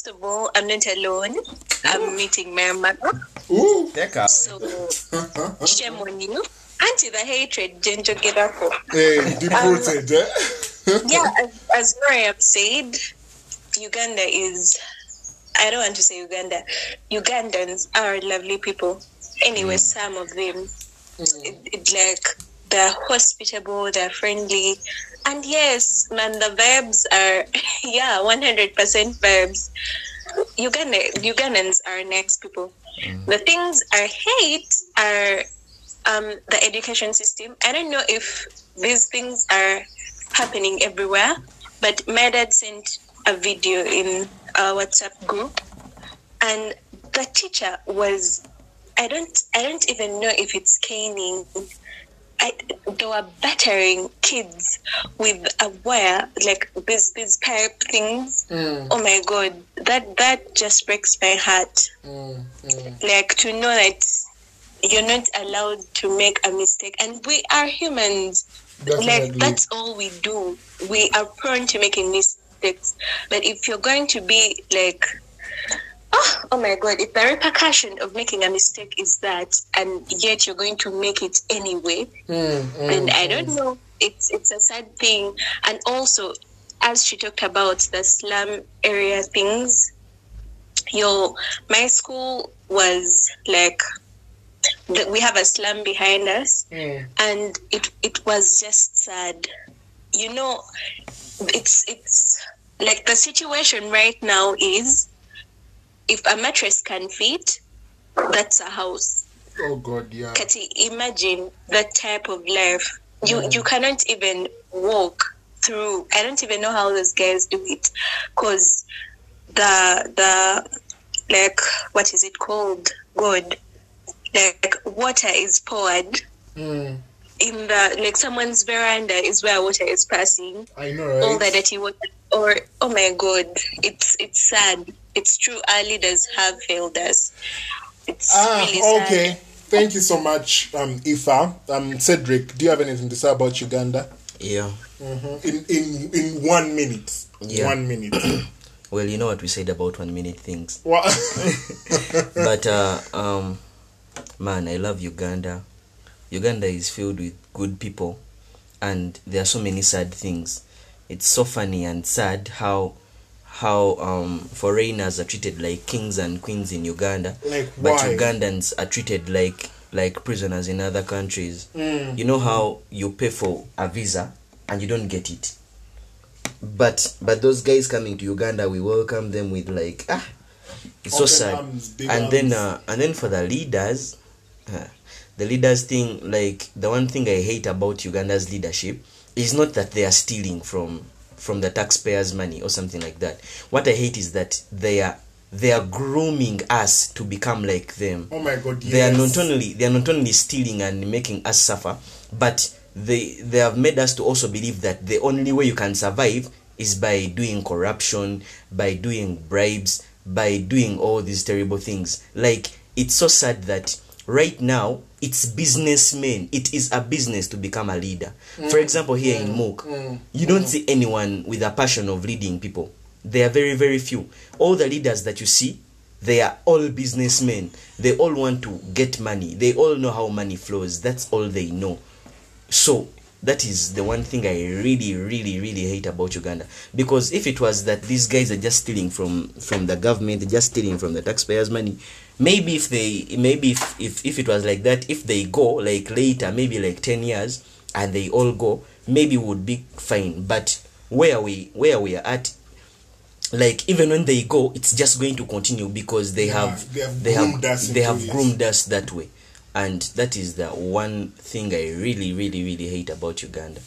[0.00, 1.36] First of all, I'm not alone.
[1.84, 3.20] I'm meeting my mother.
[3.50, 4.30] Ooh, out.
[4.30, 4.58] So,
[5.66, 6.42] shame on you.
[6.80, 8.70] Anti the hatred, Genjo Gedako.
[8.90, 10.24] hey, deep um, rooted, eh?
[11.06, 12.96] Yeah, as, as Mariam said,
[13.78, 14.78] Uganda is.
[15.58, 16.62] I don't want to say Uganda.
[17.10, 19.02] Ugandans are lovely people.
[19.44, 19.80] Anyway, mm.
[19.80, 20.64] some of them,
[21.18, 21.44] mm.
[21.44, 22.26] it, it, like
[22.70, 24.76] they're hospitable, they're friendly,
[25.26, 27.44] and yes, man, the verbs are
[27.84, 29.70] yeah, one hundred percent verbs.
[30.56, 32.72] Uganda Ugandans are nice people.
[33.26, 35.42] The things I hate are
[36.06, 37.56] um, the education system.
[37.64, 38.46] I don't know if
[38.76, 39.82] these things are
[40.32, 41.36] happening everywhere,
[41.80, 45.60] but my dad sent a video in our WhatsApp group,
[46.40, 46.74] and
[47.12, 48.46] the teacher was
[48.98, 51.44] I don't I don't even know if it's caning.
[52.40, 52.52] I,
[52.86, 54.78] they were battering kids
[55.18, 58.46] with a wire, like these these pipe things.
[58.50, 58.88] Mm.
[58.90, 61.90] Oh my god, that that just breaks my heart.
[62.04, 63.02] Mm, mm.
[63.02, 64.04] Like to know that
[64.82, 68.46] you're not allowed to make a mistake, and we are humans.
[68.86, 70.56] Like that's all we do.
[70.88, 72.96] We are prone to making mistakes.
[73.28, 75.06] But if you're going to be like
[76.12, 80.46] oh, oh my god, if the repercussion of making a mistake is that and yet
[80.46, 82.90] you're going to make it anyway, mm-hmm.
[82.90, 85.34] and I don't know, it's it's a sad thing.
[85.64, 86.34] And also
[86.82, 89.92] as she talked about the slum area things,
[90.92, 91.34] your
[91.68, 93.82] my school was like
[94.88, 99.46] the- we have a slum behind us and it it was just sad.
[100.12, 100.62] You know
[101.54, 102.44] it's it's
[102.80, 105.08] like the situation right now is
[106.10, 107.58] if a mattress can fit
[108.32, 109.26] that's a house
[109.62, 110.32] Oh, God, yeah.
[110.32, 115.22] Kati, imagine that type of life you you cannot even walk
[115.62, 116.06] through.
[116.14, 117.90] I don't even know how those guys do it,
[118.36, 118.84] cause
[119.48, 120.78] the the
[121.28, 121.60] like
[121.92, 122.88] what is it called?
[123.16, 123.56] God,
[124.34, 126.20] like water is poured.
[126.56, 126.98] Mm.
[127.40, 130.66] In the like someone's veranda is where water is passing.
[130.76, 131.22] I know, right?
[131.22, 131.96] All the dirty water,
[132.32, 133.46] or oh my god,
[133.82, 134.90] it's it's sad.
[135.14, 135.60] It's true.
[135.68, 137.32] Our leaders have failed us.
[138.06, 139.06] It's Ah, really sad.
[139.06, 139.38] okay.
[139.70, 141.54] Thank you so much, um, Iffah.
[141.70, 144.08] Um, Cedric, do you have anything to say about Uganda?
[144.40, 144.70] Yeah.
[145.00, 147.26] In in in one minute.
[147.40, 147.66] Yeah.
[147.66, 148.14] One minute.
[148.90, 150.80] Well, you know what we said about one minute things.
[150.82, 151.04] What?
[152.34, 153.58] but uh, um,
[154.36, 155.62] man, I love Uganda.
[156.28, 158.18] Uganda is filled with good people,
[158.82, 160.64] and there are so many sad things.
[161.08, 162.94] It's so funny and sad how
[163.60, 168.00] how um, foreigners are treated like kings and queens in Uganda, Like but?
[168.00, 171.68] Ugandans are treated like like prisoners in other countries.
[171.74, 172.16] Mm.
[172.16, 174.32] You know how you pay for a visa
[174.68, 175.56] and you don't get it
[176.62, 180.26] but but those guys coming to Uganda, we welcome them with like ah,
[181.04, 181.54] it's so sad.
[181.54, 184.16] arms, and then uh, and then for the leaders,
[184.72, 184.84] uh,
[185.36, 189.02] the leaders thing like the one thing I hate about Uganda's leadership
[189.36, 191.06] is not that they are stealing from
[191.40, 193.40] from the taxpayers' money or something like that.
[193.70, 195.16] What I hate is that they are
[195.52, 198.28] they are grooming us to become like them.
[198.30, 201.58] Oh my god, they are not only they are not only stealing and making us
[201.58, 201.96] suffer
[202.38, 205.94] but they they have made us to also believe that the only way you can
[205.94, 212.22] survive is by doing corruption by doing bribes by doing all these terrible things.
[212.34, 216.48] Like it's so sad that right now it's businessmen.
[216.52, 218.32] It is a business to become a leader.
[218.70, 219.86] For example here in mook
[220.32, 222.90] you don't see anyone with a passion of leading people.
[223.24, 224.28] They are very very few.
[224.58, 225.78] All the leaders that you see
[226.22, 227.70] they are all businessmen.
[227.98, 229.54] They all want to get money.
[229.54, 231.00] They all know how money flows.
[231.00, 231.98] That's all they know.
[232.68, 233.08] So
[233.42, 236.66] that is the one thing i really really really hate about uganda.
[236.94, 240.72] Because if it was that these guys are just stealing from from the government just
[240.72, 241.96] stealing from the taxpayers money
[242.38, 246.10] maybe if they maybe if, if if it was like that if they go like
[246.10, 247.64] later maybe like 10 years
[247.94, 250.44] and they all go maybe would be fine.
[250.46, 252.52] But where we where we are at
[253.52, 257.00] like even when they go it's just going to continue because they Yeah, have they
[257.00, 259.28] have they groomed have us they have groomed us that way
[259.74, 263.80] and that is the one thing i really really really hate about uganda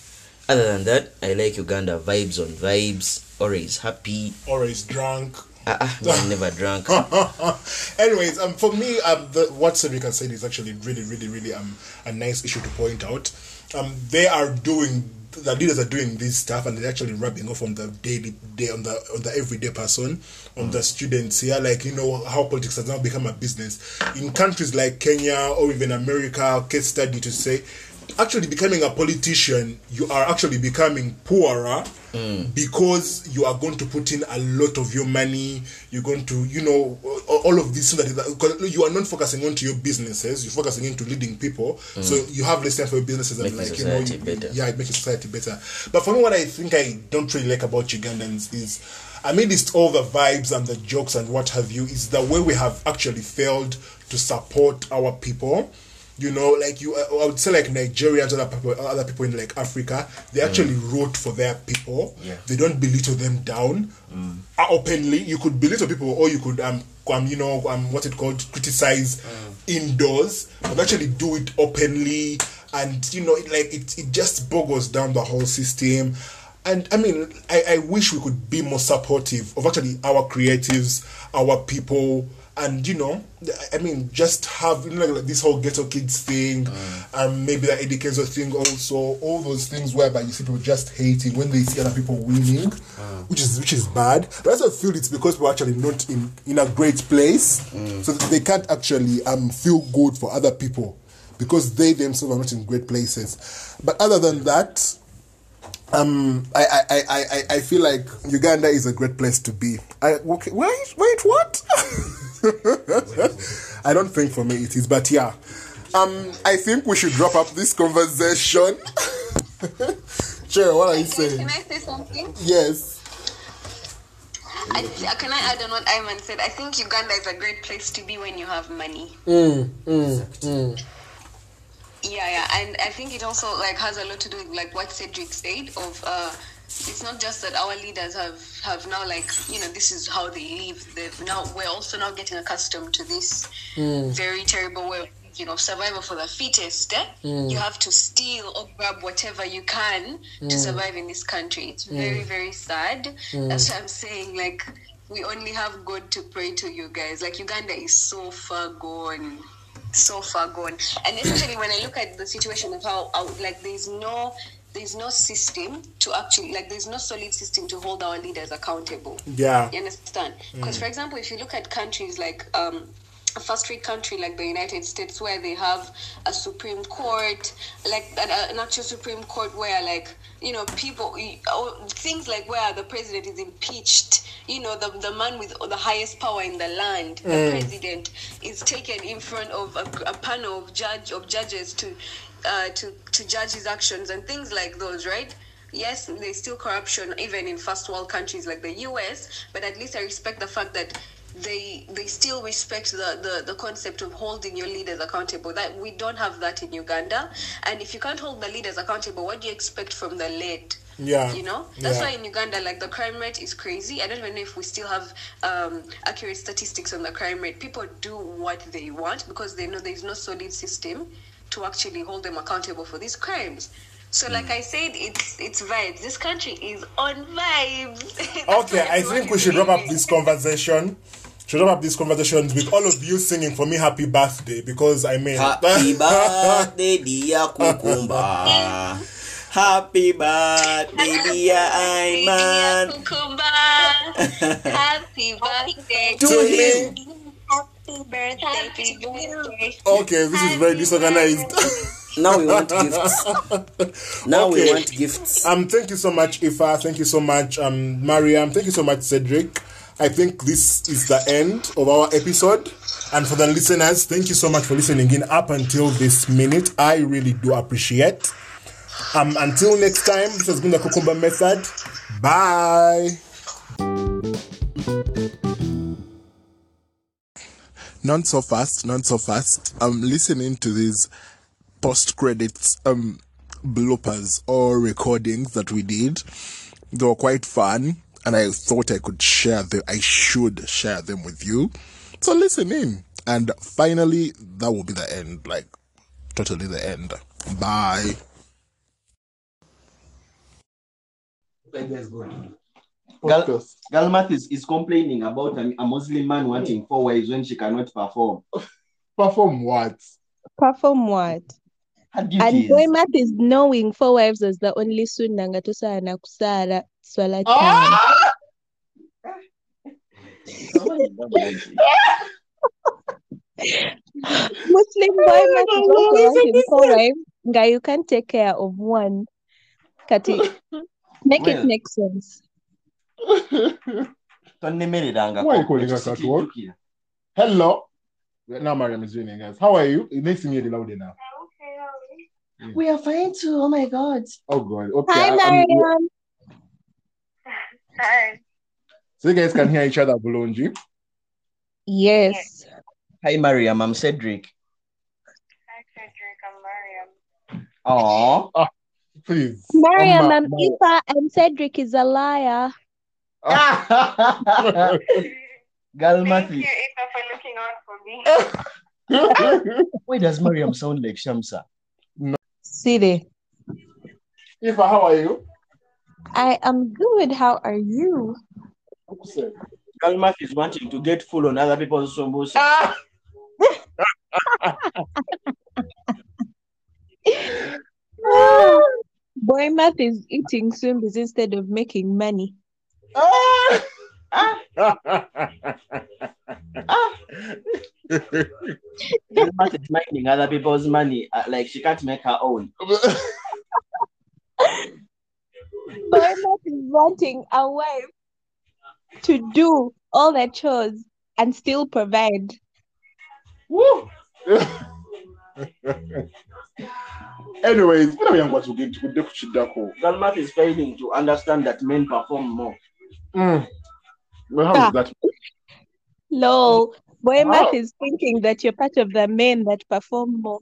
[0.47, 5.35] other than that i like uganda vibes on vibes always happy Always drunk.
[5.67, 6.87] uh, uh, I'm never drunk
[7.99, 11.53] Anyways, um, for me, um, the, what Cedric has said is actually really, really, really
[11.53, 13.31] um a nice issue to point out.
[13.73, 17.61] Um, they are doing the leaders are doing this stuff, and they're actually rubbing off
[17.61, 20.21] on the daily day on the on the everyday person,
[20.57, 20.83] on the mm.
[20.83, 21.59] students here.
[21.59, 25.71] Like you know how politics has now become a business in countries like Kenya or
[25.71, 26.65] even America.
[26.69, 27.63] Case study to say.
[28.19, 31.83] Actually, becoming a politician, you are actually becoming poorer
[32.53, 35.63] because you are going to put in a lot of your money.
[35.89, 37.89] You're going to, you know, all of this.
[37.89, 41.77] So that you are not focusing onto your businesses, you're focusing into leading people.
[42.01, 44.53] So you have less time for your businesses and like you know, you- better.
[44.53, 45.59] yeah, it makes society better.
[45.91, 48.79] But for me, what I think I don't really like about Ugandans is,
[49.25, 52.53] amidst all the vibes and the jokes and what have you, is the way we
[52.53, 53.77] have actually failed
[54.09, 55.71] to support our people.
[56.17, 59.57] You know, like you, I would say, like Nigerians, other people, other people in like
[59.57, 62.15] Africa, they actually wrote for their people.
[62.21, 62.35] Yeah.
[62.45, 63.91] They don't belittle them down
[64.59, 65.17] uh, openly.
[65.23, 68.45] You could belittle people, or you could um, um you know, um, what it called
[68.51, 69.25] criticize
[69.67, 72.37] indoors, but actually do it openly.
[72.73, 76.13] And you know, it, like it, it just boggles down the whole system.
[76.65, 81.03] And I mean, I, I wish we could be more supportive of actually our creatives,
[81.33, 83.23] our people, and you know,
[83.73, 86.67] I mean, just have you know, like this whole ghetto kids thing,
[87.13, 90.95] um, maybe the Eddie Kenzo thing also, all those things whereby you see people just
[90.95, 92.69] hating when they see other people winning,
[93.27, 94.27] which is which is bad.
[94.43, 97.67] But I also feel it's because we're actually not in in a great place,
[98.03, 100.97] so that they can't actually um feel good for other people
[101.39, 103.75] because they themselves are not in great places.
[103.83, 104.95] But other than that,
[105.91, 109.77] um, I, I, I, I, I feel like Uganda is a great place to be.
[110.01, 111.61] I okay, wait, wait, what?
[113.85, 115.33] I don't think for me it is, but yeah.
[115.95, 118.77] Um, I think we should wrap up this conversation.
[120.53, 121.39] Sure, what are you saying?
[121.39, 121.49] Can?
[121.49, 122.31] I say something?
[122.43, 123.01] Yes.
[124.69, 124.83] I,
[125.17, 126.39] can I add on what Ayman said?
[126.39, 129.13] I think Uganda is a great place to be when you have money.
[129.25, 130.83] Mm, mm, mm.
[132.03, 134.75] Yeah, yeah, and I think it also like has a lot to do with like
[134.75, 136.31] what Cedric said of uh,
[136.87, 140.29] it's not just that our leaders have have now like you know this is how
[140.29, 140.95] they live.
[140.95, 145.59] They've now we're also now getting accustomed to this very terrible way of thinking of
[145.59, 146.93] survival for the fittest.
[146.93, 147.05] Eh?
[147.23, 147.49] Mm.
[147.49, 150.49] You have to steal or grab whatever you can mm.
[150.49, 151.65] to survive in this country.
[151.65, 152.25] It's very, mm.
[152.25, 153.15] very sad.
[153.31, 153.49] Mm.
[153.49, 154.37] That's what I'm saying.
[154.37, 154.63] Like,
[155.09, 157.21] we only have God to pray to you guys.
[157.21, 159.39] Like, Uganda is so far gone.
[159.91, 160.77] So far gone.
[161.05, 164.35] And especially when I look at the situation of how, how like, there's no
[164.73, 169.19] there's no system to actually like there's no solid system to hold our leaders accountable
[169.25, 170.81] yeah you understand because mm.
[170.81, 172.83] for example if you look at countries like um
[173.35, 175.91] a first rate country like the United States where they have
[176.25, 177.53] a Supreme Court,
[177.89, 181.15] like an, an actual Supreme Court where like you know people
[181.87, 186.19] things like where the president is impeached, you know the the man with the highest
[186.19, 187.23] power in the land, mm.
[187.23, 188.11] the president
[188.41, 191.93] is taken in front of a, a panel of judge of judges to
[192.45, 195.35] uh, to to judge his actions and things like those, right?
[195.71, 199.95] Yes, there's still corruption even in first world countries like the US, but at least
[199.95, 200.99] I respect the fact that
[201.41, 205.51] they they still respect the, the, the concept of holding your leaders accountable.
[205.53, 207.31] That we don't have that in Uganda.
[207.63, 210.75] And if you can't hold the leaders accountable, what do you expect from the led?
[210.99, 211.33] Yeah.
[211.33, 211.65] You know?
[211.79, 212.05] That's yeah.
[212.05, 214.01] why in Uganda like the crime rate is crazy.
[214.03, 217.59] I don't even know if we still have um, accurate statistics on the crime rate.
[217.59, 221.07] People do what they want because they know there's no solid system
[221.53, 223.69] to actually hold them accountable for these crimes.
[224.11, 224.51] So, like hmm.
[224.51, 226.01] I said, it's it's vibes.
[226.01, 228.47] This country is on vibes.
[228.61, 230.95] okay, I think we should wrap up this conversation.
[231.47, 235.05] Should wrap up this conversation with all of you singing for me "Happy Birthday" because
[235.05, 239.01] I mean, Happy Birthday, dear Cucumba.
[239.53, 242.89] Happy birthday, dear Iman.
[244.63, 247.12] Happy birthday to him.
[247.97, 251.51] Happy birthday, Okay, this is very disorganized.
[252.17, 254.27] now we want gifts.
[254.27, 254.63] Now okay.
[254.63, 255.45] we want gifts.
[255.45, 256.81] Um, thank you so much, Iffah.
[256.81, 258.51] Thank you so much, um, Mariam.
[258.51, 259.59] Thank you so much, Cedric.
[259.99, 262.71] I think this is the end of our episode.
[263.13, 266.71] And for the listeners, thank you so much for listening in up until this minute.
[266.79, 268.33] I really do appreciate.
[269.13, 271.65] Um, until next time, this has been the Cucumber Method.
[272.21, 273.19] Bye.
[278.03, 279.75] Not so fast, not so fast.
[279.81, 281.09] I'm listening to these
[281.81, 283.19] post credits um
[283.65, 286.21] bloopers or recordings that we did.
[286.91, 289.81] They were quite fun, and I thought I could share them.
[289.87, 291.71] I should share them with you.
[292.21, 293.03] So listen in.
[293.25, 295.47] And finally, that will be the end.
[295.47, 295.67] Like
[296.35, 297.13] totally the end.
[297.59, 298.13] Bye.
[303.27, 307.55] Gal- Galmath is, is complaining about a, a Muslim man wanting four wives when she
[307.55, 308.43] cannot perform.
[309.17, 309.95] Perform what?
[310.57, 311.43] Perform what?
[312.15, 318.33] And Boymath is knowing four wives was the only sunnah ngatusana kusala swala ah!
[324.65, 327.19] Muslim boy math is also wanting four wives.
[327.47, 329.25] Nga you can't take care of one.
[330.09, 330.37] Kati,
[331.25, 332.42] make well, it make sense.
[334.61, 336.49] Tonnemereranga Why are you calling us at work?
[337.35, 337.83] Hello.
[338.47, 339.57] Now Mariam is joining us.
[339.57, 340.07] How are you?
[340.11, 341.15] It makes me loud enough.
[342.75, 343.61] We are fine too.
[343.61, 344.23] Oh my god.
[344.47, 344.91] Oh god.
[344.91, 345.13] Okay.
[345.13, 346.07] Hi, Mariam.
[347.99, 348.39] Hi.
[349.17, 350.75] So you guys can hear each other, Bulonji?
[351.85, 352.65] Yes.
[353.23, 353.81] Hi, Mariam.
[353.81, 354.47] I'm Cedric.
[355.67, 356.39] Hi, Cedric.
[356.43, 357.67] I'm Mariam.
[357.85, 358.43] Aww.
[358.45, 358.67] Oh, ah,
[359.25, 359.65] please.
[359.73, 362.71] Mariam, I'm Iffah, and Cedric is a liar.
[363.49, 363.59] Girl,
[366.23, 366.61] Matthew.
[366.61, 368.23] Thank you, Eva, for looking out for me.
[370.05, 371.63] Why does Mariam sound like Shamsa?
[372.17, 372.37] No.
[372.61, 373.27] City.
[374.61, 375.45] Eva, how are you?
[376.33, 377.33] I am good.
[377.33, 378.37] How are you?
[380.01, 382.53] Galmath is wanting to get full on other people's sombos.
[382.55, 382.95] Ah.
[389.35, 392.55] Boy math is eating swimbs instead of making money
[393.15, 393.83] ah,
[394.31, 394.97] ah,
[396.89, 397.13] ah.
[398.09, 401.29] is minding other people's money.
[401.33, 402.71] Uh, like she can't make her own.
[406.11, 408.05] Burnout is wanting a wife
[409.23, 411.03] to do all the chores
[411.37, 412.53] and still provide.
[413.69, 414.09] Woo!
[417.63, 419.93] Anyways, what are we going to get to?
[420.01, 422.75] Grandma is failing to understand that men perform more.
[423.35, 423.67] Mm.
[424.51, 424.87] Well, how ah.
[424.87, 425.13] is that?
[426.29, 430.59] No, Boy Math is thinking that you're part of the men that perform more.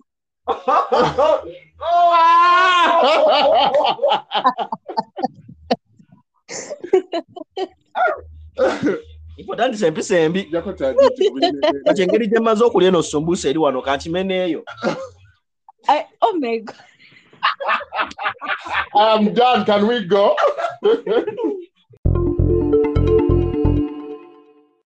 [9.37, 10.61] if otandisa empisa
[11.85, 14.63] kati engeri gye mmaze okulya eno sumbuusa eri wano kankimeneeyo
[16.21, 16.75] oh my god
[18.93, 19.65] I'm done.
[19.65, 20.35] Can we go?